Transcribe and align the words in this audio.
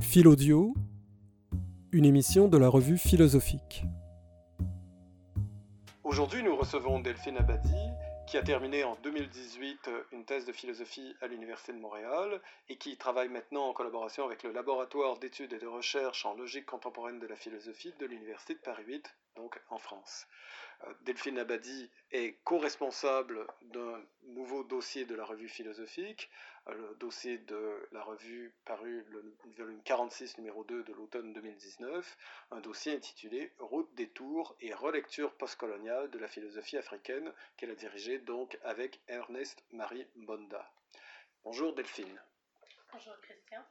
Philaudio, 0.00 0.74
une 1.90 2.04
émission 2.04 2.46
de 2.46 2.56
la 2.56 2.68
revue 2.68 2.98
philosophique. 2.98 3.82
Aujourd'hui, 6.04 6.42
nous 6.44 6.56
recevons 6.56 7.00
Delphine 7.00 7.36
Abadi, 7.36 7.74
qui 8.28 8.36
a 8.36 8.42
terminé 8.42 8.84
en 8.84 8.96
2018 9.02 9.90
une 10.12 10.24
thèse 10.24 10.44
de 10.44 10.52
philosophie 10.52 11.16
à 11.20 11.26
l'Université 11.26 11.72
de 11.72 11.78
Montréal 11.78 12.40
et 12.68 12.76
qui 12.76 12.96
travaille 12.96 13.28
maintenant 13.28 13.68
en 13.68 13.72
collaboration 13.72 14.24
avec 14.24 14.44
le 14.44 14.52
laboratoire 14.52 15.18
d'études 15.18 15.52
et 15.52 15.58
de 15.58 15.66
recherche 15.66 16.24
en 16.24 16.34
logique 16.34 16.66
contemporaine 16.66 17.18
de 17.18 17.26
la 17.26 17.36
philosophie 17.36 17.92
de 17.98 18.06
l'Université 18.06 18.54
de 18.54 18.60
Paris 18.60 18.84
8, 18.86 19.14
donc 19.36 19.60
en 19.68 19.78
France. 19.78 20.26
Delphine 21.02 21.38
Abadi 21.38 21.90
est 22.12 22.38
co-responsable 22.44 23.46
d'un 23.62 24.00
nouveau 24.28 24.62
dossier 24.62 25.04
de 25.04 25.14
la 25.14 25.24
revue 25.24 25.48
philosophique, 25.48 26.30
euh, 26.68 26.74
le 26.74 26.94
dossier 26.96 27.38
de 27.38 27.88
la 27.92 28.02
revue 28.02 28.54
paru 28.64 29.04
le 29.08 29.36
volume 29.56 29.82
46 29.82 30.38
numéro 30.38 30.64
2 30.64 30.84
de 30.84 30.92
l'automne 30.92 31.32
2019, 31.32 32.16
un 32.52 32.60
dossier 32.60 32.94
intitulé 32.94 33.52
Route 33.58 33.92
des 33.94 34.08
tours 34.08 34.54
et 34.60 34.72
relecture 34.72 35.34
postcoloniale 35.34 36.10
de 36.10 36.18
la 36.18 36.28
philosophie 36.28 36.76
africaine 36.76 37.32
qu'elle 37.56 37.70
a 37.70 37.74
dirigé 37.74 38.18
donc 38.18 38.58
avec 38.62 39.00
Ernest 39.08 39.64
Marie 39.72 40.06
Bonda. 40.14 40.70
Bonjour 41.44 41.74
Delphine. 41.74 42.20
Bonjour 42.92 43.18
Christian. 43.20 43.64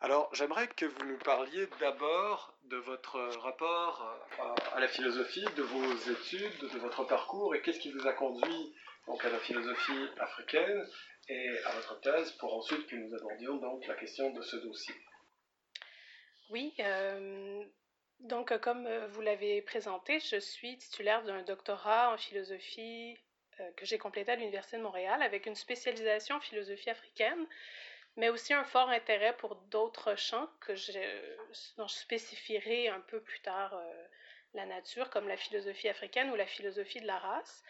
Alors, 0.00 0.32
j'aimerais 0.32 0.68
que 0.68 0.86
vous 0.86 1.04
nous 1.06 1.18
parliez 1.18 1.66
d'abord 1.80 2.54
de 2.64 2.76
votre 2.76 3.18
rapport 3.38 4.16
euh, 4.38 4.76
à 4.76 4.80
la 4.80 4.86
philosophie, 4.86 5.44
de 5.56 5.62
vos 5.62 5.94
études, 6.12 6.58
de 6.60 6.78
votre 6.78 7.04
parcours 7.04 7.54
et 7.56 7.62
qu'est-ce 7.62 7.80
qui 7.80 7.90
vous 7.90 8.06
a 8.06 8.12
conduit 8.12 8.74
donc 9.08 9.24
à 9.24 9.30
la 9.30 9.38
philosophie 9.38 10.08
africaine 10.20 10.86
et 11.28 11.48
à 11.64 11.72
votre 11.72 12.00
thèse 12.00 12.30
pour 12.32 12.54
ensuite 12.54 12.86
que 12.86 12.94
nous 12.94 13.12
abordions 13.14 13.56
donc 13.56 13.86
la 13.86 13.94
question 13.94 14.30
de 14.30 14.42
ce 14.42 14.56
dossier. 14.56 14.94
Oui, 16.50 16.74
euh, 16.78 17.64
donc 18.20 18.56
comme 18.60 18.88
vous 19.08 19.20
l'avez 19.20 19.62
présenté, 19.62 20.20
je 20.20 20.38
suis 20.38 20.78
titulaire 20.78 21.24
d'un 21.24 21.42
doctorat 21.42 22.12
en 22.12 22.18
philosophie 22.18 23.16
euh, 23.60 23.70
que 23.76 23.84
j'ai 23.84 23.98
complété 23.98 24.30
à 24.30 24.36
l'Université 24.36 24.76
de 24.76 24.82
Montréal 24.82 25.20
avec 25.22 25.46
une 25.46 25.56
spécialisation 25.56 26.36
en 26.36 26.40
philosophie 26.40 26.90
africaine 26.90 27.46
mais 28.18 28.28
aussi 28.30 28.52
un 28.52 28.64
fort 28.64 28.90
intérêt 28.90 29.32
pour 29.36 29.54
d'autres 29.70 30.16
champs 30.16 30.48
que 30.60 30.74
je, 30.74 30.92
dont 31.76 31.86
je 31.86 31.94
spécifierai 31.94 32.88
un 32.88 33.00
peu 33.00 33.20
plus 33.20 33.38
tard 33.40 33.74
euh, 33.74 34.06
la 34.54 34.66
nature, 34.66 35.08
comme 35.10 35.28
la 35.28 35.36
philosophie 35.36 35.88
africaine 35.88 36.28
ou 36.30 36.34
la 36.34 36.46
philosophie 36.46 37.00
de 37.00 37.06
la 37.06 37.16
race. 37.16 37.62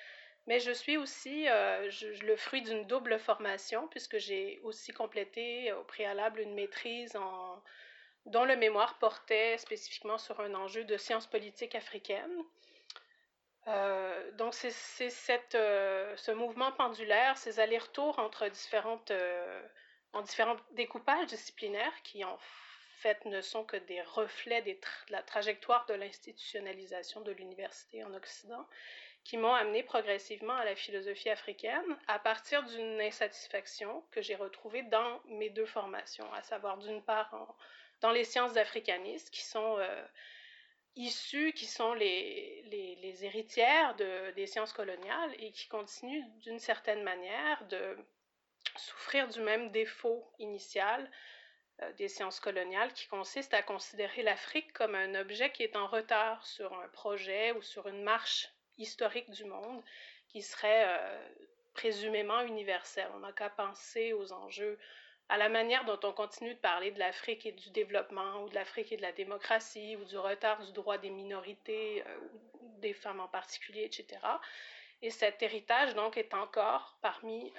Mais 0.46 0.58
je 0.58 0.72
suis 0.72 0.96
aussi 0.96 1.46
euh, 1.50 1.90
le 2.22 2.36
fruit 2.36 2.62
d'une 2.62 2.86
double 2.86 3.18
formation, 3.18 3.88
puisque 3.88 4.16
j'ai 4.16 4.58
aussi 4.62 4.90
complété 4.92 5.70
au 5.74 5.84
préalable 5.84 6.40
une 6.40 6.54
maîtrise 6.54 7.12
dont 8.24 8.44
le 8.46 8.56
mémoire 8.56 8.98
portait 8.98 9.58
spécifiquement 9.58 10.16
sur 10.16 10.40
un 10.40 10.54
enjeu 10.54 10.84
de 10.84 10.96
sciences 10.96 11.26
politiques 11.26 11.74
africaines. 11.74 12.42
Euh, 13.66 14.32
donc, 14.32 14.54
c'est 14.54 14.70
ce 14.70 16.30
mouvement 16.30 16.72
pendulaire, 16.72 17.36
ces 17.36 17.60
allers-retours 17.60 18.18
entre 18.18 18.48
différentes 18.48 19.12
en 20.12 20.22
différents 20.22 20.56
découpages 20.72 21.26
disciplinaires 21.26 22.02
qui 22.02 22.24
en 22.24 22.38
fait 22.98 23.24
ne 23.26 23.40
sont 23.40 23.64
que 23.64 23.76
des 23.76 24.02
reflets 24.02 24.62
de 24.62 24.76
la 25.10 25.22
trajectoire 25.22 25.86
de 25.86 25.94
l'institutionnalisation 25.94 27.20
de 27.20 27.32
l'université 27.32 28.02
en 28.02 28.12
Occident, 28.14 28.66
qui 29.24 29.36
m'ont 29.36 29.54
amené 29.54 29.82
progressivement 29.82 30.54
à 30.54 30.64
la 30.64 30.74
philosophie 30.74 31.30
africaine 31.30 31.96
à 32.06 32.18
partir 32.18 32.62
d'une 32.64 33.00
insatisfaction 33.00 34.02
que 34.10 34.22
j'ai 34.22 34.34
retrouvée 34.34 34.82
dans 34.84 35.20
mes 35.26 35.50
deux 35.50 35.66
formations, 35.66 36.32
à 36.32 36.42
savoir 36.42 36.78
d'une 36.78 37.02
part 37.02 37.56
dans 38.00 38.10
les 38.10 38.24
sciences 38.24 38.56
africanistes 38.56 39.30
qui 39.30 39.44
sont 39.44 39.76
euh, 39.78 40.04
issues, 40.96 41.52
qui 41.52 41.66
sont 41.66 41.94
les, 41.94 42.62
les, 43.02 43.24
héritières 43.24 43.94
de, 43.96 44.30
des 44.32 44.46
sciences 44.46 44.72
coloniales 44.72 45.34
et 45.38 45.52
qui 45.52 45.68
continuent 45.68 46.24
d'une 46.40 46.58
certaine 46.58 47.02
manière 47.02 47.66
de 47.68 47.96
souffrir 48.76 49.28
du 49.28 49.40
même 49.40 49.70
défaut 49.70 50.30
initial 50.38 51.10
euh, 51.82 51.92
des 51.92 52.08
sciences 52.08 52.40
coloniales 52.40 52.92
qui 52.92 53.06
consiste 53.06 53.54
à 53.54 53.62
considérer 53.62 54.22
l'Afrique 54.22 54.72
comme 54.72 54.94
un 54.94 55.14
objet 55.14 55.52
qui 55.52 55.62
est 55.62 55.76
en 55.76 55.86
retard 55.86 56.44
sur 56.44 56.72
un 56.72 56.88
projet 56.88 57.52
ou 57.52 57.62
sur 57.62 57.86
une 57.86 58.02
marche 58.02 58.48
historique 58.78 59.30
du 59.30 59.44
monde 59.44 59.82
qui 60.28 60.42
serait 60.42 60.84
euh, 60.86 61.28
présumément 61.74 62.40
universel. 62.42 63.08
On 63.14 63.20
n'a 63.20 63.32
qu'à 63.32 63.48
penser 63.48 64.12
aux 64.12 64.32
enjeux, 64.32 64.78
à 65.28 65.36
la 65.36 65.48
manière 65.48 65.84
dont 65.84 66.00
on 66.02 66.12
continue 66.12 66.54
de 66.54 66.58
parler 66.58 66.90
de 66.90 66.98
l'Afrique 66.98 67.46
et 67.46 67.52
du 67.52 67.70
développement, 67.70 68.42
ou 68.42 68.48
de 68.48 68.54
l'Afrique 68.54 68.90
et 68.92 68.96
de 68.96 69.02
la 69.02 69.12
démocratie, 69.12 69.96
ou 69.96 70.04
du 70.04 70.18
retard 70.18 70.64
du 70.64 70.72
droit 70.72 70.98
des 70.98 71.10
minorités, 71.10 72.02
euh, 72.06 72.18
des 72.78 72.94
femmes 72.94 73.20
en 73.20 73.28
particulier, 73.28 73.84
etc. 73.84 74.20
Et 75.02 75.10
cet 75.10 75.42
héritage, 75.42 75.94
donc, 75.94 76.16
est 76.16 76.34
encore 76.34 76.98
parmi 77.02 77.52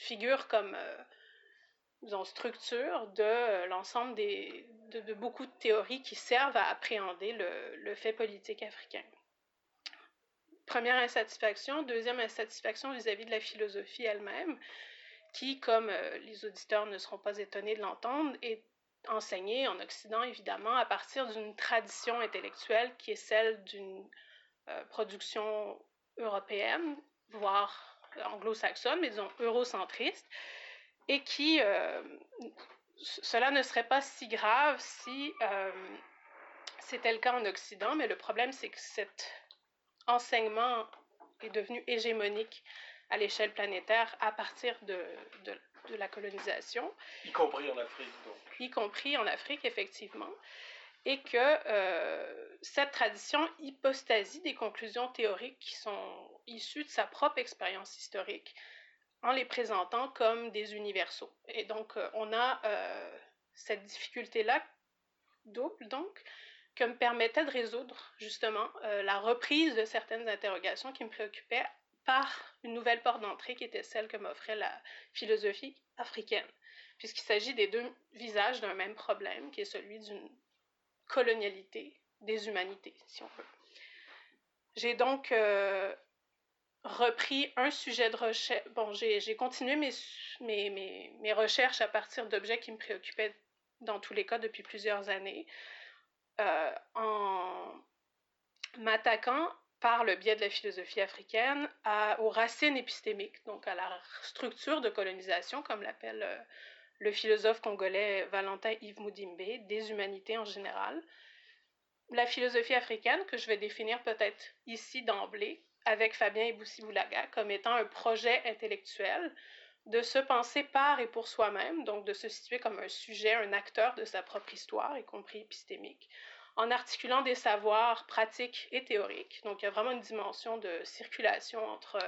figure 0.00 0.48
comme 0.48 0.74
euh, 0.74 2.24
structure 2.24 3.06
de 3.08 3.22
euh, 3.22 3.66
l'ensemble 3.66 4.14
des, 4.14 4.66
de, 4.88 5.14
beaucoup 5.14 5.44
de 5.44 5.52
théories 5.60 6.02
qui 6.02 6.14
servent 6.14 6.56
à 6.56 6.68
appréhender 6.68 7.32
le, 7.32 7.94
fait 7.94 8.14
politique 8.14 8.62
africain. 8.62 9.04
Première 10.66 10.96
insatisfaction. 10.96 11.82
Deuxième 11.82 12.18
insatisfaction 12.18 12.92
vis-à-vis 12.92 13.26
de 13.26 13.30
la 13.30 13.40
philosophie 13.40 14.04
elle-même, 14.04 14.58
qui, 15.34 15.60
comme 15.60 15.90
euh, 15.90 16.18
les 16.18 16.46
auditeurs 16.46 16.86
ne 16.86 16.96
seront 16.96 17.18
pas 17.18 17.38
étonnés 17.38 17.76
de 17.76 17.82
l'entendre, 17.82 18.34
est 18.40 18.64
enseignée 19.08 19.68
en 19.68 19.78
Occident, 19.80 20.22
évidemment, 20.22 20.76
à 20.76 20.86
partir 20.86 21.26
d'une 21.26 21.54
tradition 21.56 22.18
intellectuelle 22.20 22.94
qui 22.98 23.12
est 23.12 23.16
celle 23.16 23.62
d'une 23.64 24.08
production 24.90 25.82
européenne, 26.18 26.96
voire 27.30 27.89
anglo-saxonne, 28.24 29.00
mais 29.00 29.10
disons 29.10 29.28
eurocentriste, 29.38 30.26
et 31.08 31.22
qui, 31.22 31.60
euh, 31.60 32.02
cela 32.96 33.50
ne 33.50 33.62
serait 33.62 33.86
pas 33.86 34.00
si 34.00 34.28
grave 34.28 34.76
si 34.78 35.32
euh, 35.42 35.70
c'était 36.80 37.12
le 37.12 37.18
cas 37.18 37.34
en 37.34 37.44
Occident, 37.46 37.94
mais 37.94 38.06
le 38.06 38.16
problème, 38.16 38.52
c'est 38.52 38.68
que 38.68 38.78
cet 38.78 39.32
enseignement 40.06 40.86
est 41.42 41.50
devenu 41.50 41.82
hégémonique 41.86 42.62
à 43.10 43.16
l'échelle 43.16 43.52
planétaire 43.52 44.14
à 44.20 44.32
partir 44.32 44.76
de, 44.82 44.98
de, 45.44 45.58
de, 45.88 45.96
la 45.96 46.08
colonisation. 46.08 46.92
Y 47.24 47.32
compris 47.32 47.70
en 47.70 47.78
Afrique, 47.78 48.12
donc. 48.24 48.36
Y 48.60 48.70
compris 48.70 49.16
en 49.16 49.26
Afrique, 49.26 49.64
effectivement 49.64 50.30
et 51.04 51.22
que 51.22 51.36
euh, 51.66 52.56
cette 52.62 52.90
tradition 52.92 53.40
hypostasie 53.58 54.42
des 54.42 54.54
conclusions 54.54 55.08
théoriques 55.08 55.58
qui 55.58 55.74
sont 55.74 56.30
issues 56.46 56.84
de 56.84 56.90
sa 56.90 57.04
propre 57.04 57.38
expérience 57.38 57.96
historique 57.98 58.54
en 59.22 59.32
les 59.32 59.44
présentant 59.44 60.08
comme 60.08 60.50
des 60.50 60.74
universaux. 60.74 61.32
Et 61.48 61.64
donc, 61.64 61.96
euh, 61.96 62.08
on 62.14 62.32
a 62.32 62.60
euh, 62.64 63.18
cette 63.54 63.84
difficulté-là, 63.84 64.62
double 65.46 65.88
donc, 65.88 66.22
que 66.74 66.84
me 66.84 66.96
permettait 66.96 67.44
de 67.44 67.50
résoudre 67.50 68.12
justement 68.18 68.68
la 68.82 69.18
reprise 69.18 69.74
de 69.74 69.84
certaines 69.84 70.28
interrogations 70.28 70.92
qui 70.92 71.04
me 71.04 71.10
préoccupaient 71.10 71.66
par 72.06 72.54
une 72.62 72.74
nouvelle 72.74 73.02
porte 73.02 73.20
d'entrée 73.20 73.54
qui 73.54 73.64
était 73.64 73.82
celle 73.82 74.08
que 74.08 74.16
m'offrait 74.16 74.56
la 74.56 74.72
philosophie 75.12 75.76
africaine, 75.98 76.46
puisqu'il 76.96 77.22
s'agit 77.22 77.54
des 77.54 77.66
deux 77.66 77.84
visages 78.12 78.60
d'un 78.60 78.74
même 78.74 78.94
problème, 78.94 79.50
qui 79.50 79.62
est 79.62 79.66
celui 79.66 79.98
d'une 79.98 80.30
colonialité 81.10 81.98
des 82.20 82.48
humanités, 82.48 82.94
si 83.06 83.22
on 83.22 83.26
veut. 83.36 83.46
J'ai 84.76 84.94
donc 84.94 85.32
euh, 85.32 85.94
repris 86.84 87.52
un 87.56 87.70
sujet 87.70 88.10
de 88.10 88.16
recherche. 88.16 88.66
Bon, 88.70 88.92
j'ai 88.94 89.36
continué 89.36 89.76
mes, 89.76 89.90
mes, 90.40 91.10
mes, 91.20 91.32
recherches 91.32 91.80
à 91.80 91.88
partir 91.88 92.26
d'objets 92.28 92.60
qui 92.60 92.72
me 92.72 92.78
préoccupaient 92.78 93.34
dans 93.80 93.98
tous 93.98 94.14
les 94.14 94.26
cas 94.26 94.38
depuis 94.38 94.62
plusieurs 94.62 95.08
années, 95.08 95.46
euh, 96.40 96.74
en 96.94 97.74
m'attaquant 98.78 99.50
par 99.80 100.04
le 100.04 100.14
biais 100.16 100.36
de 100.36 100.42
la 100.42 100.50
philosophie 100.50 101.00
africaine 101.00 101.68
aux 102.18 102.28
racines 102.28 102.76
épistémiques, 102.76 103.44
donc 103.46 103.66
à 103.66 103.74
la 103.74 104.00
structure 104.22 104.80
de 104.82 104.90
colonisation, 104.90 105.62
comme 105.62 105.82
l'appelle 105.82 106.22
euh, 106.22 106.38
le 107.00 107.12
philosophe 107.12 107.60
congolais 107.60 108.24
Valentin 108.26 108.74
Yves 108.82 109.00
Moudimbe, 109.00 109.66
des 109.66 109.90
humanités 109.90 110.38
en 110.38 110.44
général. 110.44 111.02
La 112.10 112.26
philosophie 112.26 112.74
africaine, 112.74 113.24
que 113.26 113.38
je 113.38 113.46
vais 113.46 113.56
définir 113.56 114.02
peut-être 114.02 114.44
ici 114.66 115.02
d'emblée, 115.02 115.64
avec 115.86 116.14
Fabien 116.14 116.44
Iboussi-Boulaga, 116.44 117.28
comme 117.28 117.50
étant 117.50 117.74
un 117.74 117.86
projet 117.86 118.42
intellectuel 118.44 119.34
de 119.86 120.02
se 120.02 120.18
penser 120.18 120.62
par 120.62 121.00
et 121.00 121.06
pour 121.06 121.26
soi-même, 121.26 121.84
donc 121.84 122.04
de 122.04 122.12
se 122.12 122.28
situer 122.28 122.58
comme 122.58 122.78
un 122.78 122.88
sujet, 122.88 123.32
un 123.32 123.54
acteur 123.54 123.94
de 123.94 124.04
sa 124.04 124.22
propre 124.22 124.52
histoire, 124.52 124.98
y 124.98 125.04
compris 125.04 125.40
épistémique, 125.40 126.08
en 126.56 126.70
articulant 126.70 127.22
des 127.22 127.34
savoirs 127.34 128.06
pratiques 128.06 128.68
et 128.72 128.84
théoriques. 128.84 129.40
Donc 129.44 129.62
il 129.62 129.64
y 129.64 129.68
a 129.68 129.70
vraiment 129.70 129.92
une 129.92 130.00
dimension 130.00 130.58
de 130.58 130.80
circulation 130.84 131.64
entre 131.66 131.98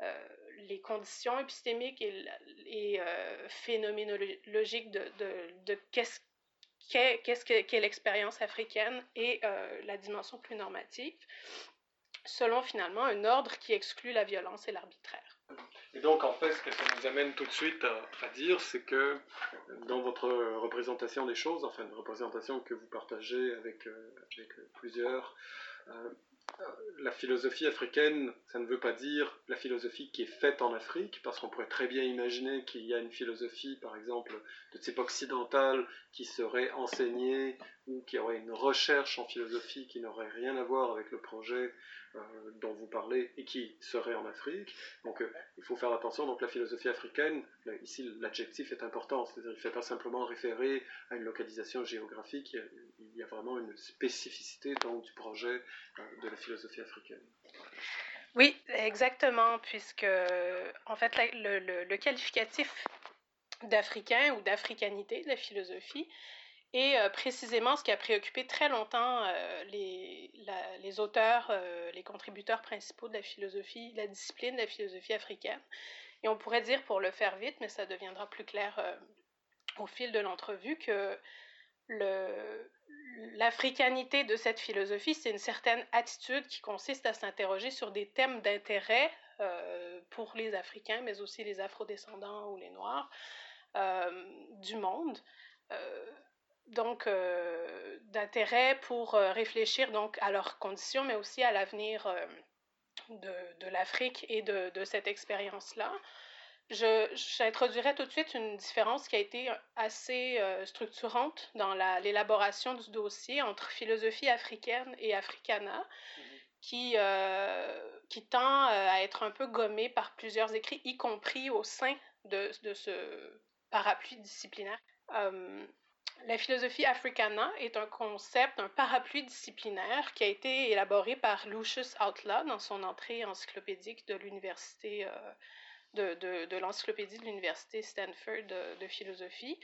euh, 0.00 0.28
les 0.68 0.80
conditions 0.80 1.38
épistémiques 1.38 2.02
et, 2.02 3.00
euh, 3.00 3.48
phénoménologiques 3.48 4.90
de, 4.90 5.04
de, 5.18 5.32
de 5.66 5.78
qu'est-ce 5.90 7.44
qu'est 7.44 7.80
l'expérience 7.80 8.40
africaine 8.42 9.04
et 9.16 9.40
la 9.84 9.96
dimension 9.96 10.38
plus 10.38 10.56
normative, 10.56 11.14
selon 12.24 12.62
finalement 12.62 13.04
un 13.04 13.24
ordre 13.24 13.56
qui 13.58 13.72
exclut 13.72 14.12
la 14.12 14.24
violence 14.24 14.68
et 14.68 14.72
l'arbitraire. 14.72 15.38
Et 15.94 16.00
donc, 16.00 16.24
en 16.24 16.32
fait, 16.34 16.52
ce 16.52 16.62
que 16.62 16.70
ça 16.70 16.84
nous 16.96 17.06
amène 17.06 17.34
tout 17.34 17.44
de 17.44 17.50
suite 17.50 17.84
à, 17.84 18.28
dire, 18.34 18.60
c'est 18.60 18.82
que 18.82 19.18
dans 19.86 20.00
votre 20.00 20.28
représentation 20.56 21.26
des 21.26 21.34
choses, 21.34 21.64
enfin, 21.64 21.84
une 21.84 21.94
représentation 21.94 22.60
que 22.60 22.74
vous 22.74 22.86
partagez 22.86 23.54
avec, 23.54 23.86
avec 23.86 24.48
plusieurs, 24.74 25.34
la 27.02 27.10
philosophie 27.10 27.66
africaine, 27.66 28.32
ça 28.46 28.58
ne 28.58 28.66
veut 28.66 28.78
pas 28.78 28.92
dire 28.92 29.36
la 29.48 29.56
philosophie 29.56 30.10
qui 30.12 30.22
est 30.22 30.38
faite 30.40 30.62
en 30.62 30.72
Afrique, 30.72 31.20
parce 31.24 31.40
qu'on 31.40 31.48
pourrait 31.48 31.66
très 31.66 31.88
bien 31.88 32.04
imaginer 32.04 32.64
qu'il 32.64 32.84
y 32.86 32.94
a 32.94 32.98
une 32.98 33.10
philosophie, 33.10 33.76
par 33.80 33.96
exemple, 33.96 34.40
de 34.72 34.78
type 34.78 34.98
occidental, 34.98 35.86
qui 36.12 36.24
serait 36.24 36.70
enseignée, 36.72 37.58
ou 37.86 38.02
qui 38.06 38.18
aurait 38.18 38.38
une 38.38 38.52
recherche 38.52 39.18
en 39.18 39.24
philosophie 39.24 39.86
qui 39.88 40.00
n'aurait 40.00 40.30
rien 40.30 40.56
à 40.56 40.62
voir 40.62 40.92
avec 40.92 41.10
le 41.10 41.18
projet 41.18 41.72
dont 42.60 42.72
vous 42.74 42.86
parlez 42.86 43.30
et 43.36 43.44
qui 43.44 43.74
serait 43.80 44.14
en 44.14 44.26
Afrique. 44.26 44.74
Donc 45.04 45.20
euh, 45.22 45.32
il 45.58 45.64
faut 45.64 45.76
faire 45.76 45.92
attention. 45.92 46.26
Donc 46.26 46.40
la 46.40 46.48
philosophie 46.48 46.88
africaine, 46.88 47.42
ici 47.82 48.10
l'adjectif 48.20 48.72
est 48.72 48.82
important, 48.82 49.24
c'est-à-dire 49.26 49.50
qu'il 49.52 49.58
ne 49.58 49.62
fait 49.62 49.70
pas 49.70 49.82
simplement 49.82 50.24
référer 50.24 50.82
à 51.10 51.16
une 51.16 51.24
localisation 51.24 51.84
géographique, 51.84 52.56
il 52.98 53.16
y 53.16 53.22
a, 53.22 53.26
vraiment 53.26 53.58
une 53.58 53.76
spécificité 53.76 54.74
dans 54.82 54.96
du 54.98 55.12
projet 55.12 55.62
euh, 55.98 56.02
de 56.22 56.28
la 56.28 56.36
philosophie 56.36 56.80
africaine. 56.80 57.22
Oui, 58.34 58.56
exactement, 58.68 59.58
puisque 59.58 60.06
en 60.86 60.96
fait 60.96 61.14
le, 61.34 61.84
le 61.84 61.96
qualificatif 61.98 62.84
d'africain 63.64 64.34
ou 64.34 64.40
d'africanité 64.42 65.22
de 65.22 65.28
la 65.28 65.36
philosophie 65.36 66.08
et 66.74 66.98
euh, 66.98 67.10
précisément, 67.10 67.76
ce 67.76 67.84
qui 67.84 67.90
a 67.90 67.96
préoccupé 67.96 68.46
très 68.46 68.68
longtemps 68.68 69.24
euh, 69.24 69.64
les, 69.64 71.00
auteurs, 71.00 71.48
euh, 71.50 71.90
les 71.92 72.02
contributeurs 72.02 72.62
principaux 72.62 73.08
de 73.08 73.14
la 73.14 73.22
philosophie, 73.22 73.92
la 73.94 74.06
discipline 74.06 74.56
de 74.56 74.62
la 74.62 74.66
philosophie 74.66 75.12
africaine. 75.12 75.60
Et 76.22 76.28
on 76.28 76.36
pourrait 76.36 76.62
dire, 76.62 76.82
pour 76.84 77.00
le 77.00 77.10
faire 77.10 77.36
vite, 77.36 77.56
mais 77.60 77.68
ça 77.68 77.84
deviendra 77.84 78.30
plus 78.30 78.44
clair 78.44 78.78
au 79.78 79.86
fil 79.86 80.12
de 80.12 80.20
l'entrevue, 80.20 80.78
que 80.78 81.18
l'africanité 83.34 84.22
de 84.22 84.36
cette 84.36 84.60
philosophie, 84.60 85.14
c'est 85.14 85.30
une 85.30 85.38
certaine 85.38 85.84
attitude 85.90 86.46
qui 86.46 86.60
consiste 86.60 87.06
à 87.06 87.12
s'interroger 87.12 87.72
sur 87.72 87.90
des 87.90 88.06
thèmes 88.06 88.40
d'intérêt 88.40 89.10
pour 90.10 90.32
les 90.36 90.54
Africains, 90.54 91.00
mais 91.00 91.20
aussi 91.20 91.42
les 91.42 91.58
Afrodescendants 91.58 92.52
ou 92.52 92.56
les 92.56 92.70
Noirs 92.70 93.10
du 94.60 94.76
monde 94.76 95.18
donc 96.68 97.06
euh, 97.06 97.98
d'intérêt 98.04 98.78
pour 98.82 99.14
euh, 99.14 99.32
réfléchir 99.32 99.90
donc 99.92 100.18
à 100.20 100.30
leurs 100.30 100.58
conditions, 100.58 101.04
mais 101.04 101.14
aussi 101.14 101.42
à 101.42 101.52
l'avenir 101.52 102.06
euh, 102.06 102.26
de, 103.08 103.34
de 103.60 103.66
l'Afrique 103.68 104.24
et 104.28 104.42
de, 104.42 104.70
de 104.70 104.84
cette 104.84 105.06
expérience-là. 105.06 105.92
J'introduirais 106.70 107.94
tout 107.94 108.04
de 108.04 108.10
suite 108.10 108.32
une 108.32 108.56
différence 108.56 109.06
qui 109.06 109.16
a 109.16 109.18
été 109.18 109.50
assez 109.76 110.40
structurante 110.64 111.50
dans 111.54 111.74
l'élaboration 112.00 112.72
du 112.72 112.90
dossier 112.90 113.42
entre 113.42 113.70
philosophie 113.72 114.30
africaine 114.30 114.94
et 114.98 115.12
africana, 115.12 115.86
mm-hmm. 116.16 116.22
qui, 116.62 116.96
qui 118.08 118.26
tend 118.26 118.64
à 118.68 119.02
être 119.02 119.22
un 119.22 119.32
peu 119.32 119.48
gommée 119.48 119.90
par 119.90 120.14
plusieurs 120.14 120.54
écrits, 120.54 120.80
y 120.84 120.96
compris 120.96 121.50
au 121.50 121.62
sein 121.62 121.94
de, 122.24 122.50
de 122.62 122.72
ce 122.72 123.40
parapluie 123.70 124.16
disciplinaire. 124.16 124.78
La 126.26 126.38
philosophie 126.38 126.86
africana 126.86 127.50
est 127.58 127.76
un 127.76 127.86
concept, 127.86 128.60
un 128.60 128.68
parapluie 128.68 129.24
disciplinaire 129.24 130.14
qui 130.14 130.22
a 130.22 130.28
été 130.28 130.70
élaboré 130.70 131.16
par 131.16 131.48
Lucius 131.48 131.96
Outlaw 132.00 132.44
dans 132.46 132.60
son 132.60 132.84
entrée 132.84 133.24
encyclopédique 133.24 134.06
de 134.06 134.14
l'université 134.14 135.04
euh, 135.04 135.32
de, 135.94 136.46
de, 136.46 136.56
l'encyclopédie 136.56 137.18
de 137.18 137.24
l'université 137.24 137.82
Stanford 137.82 138.44
de, 138.80 138.86
philosophie 138.86 139.58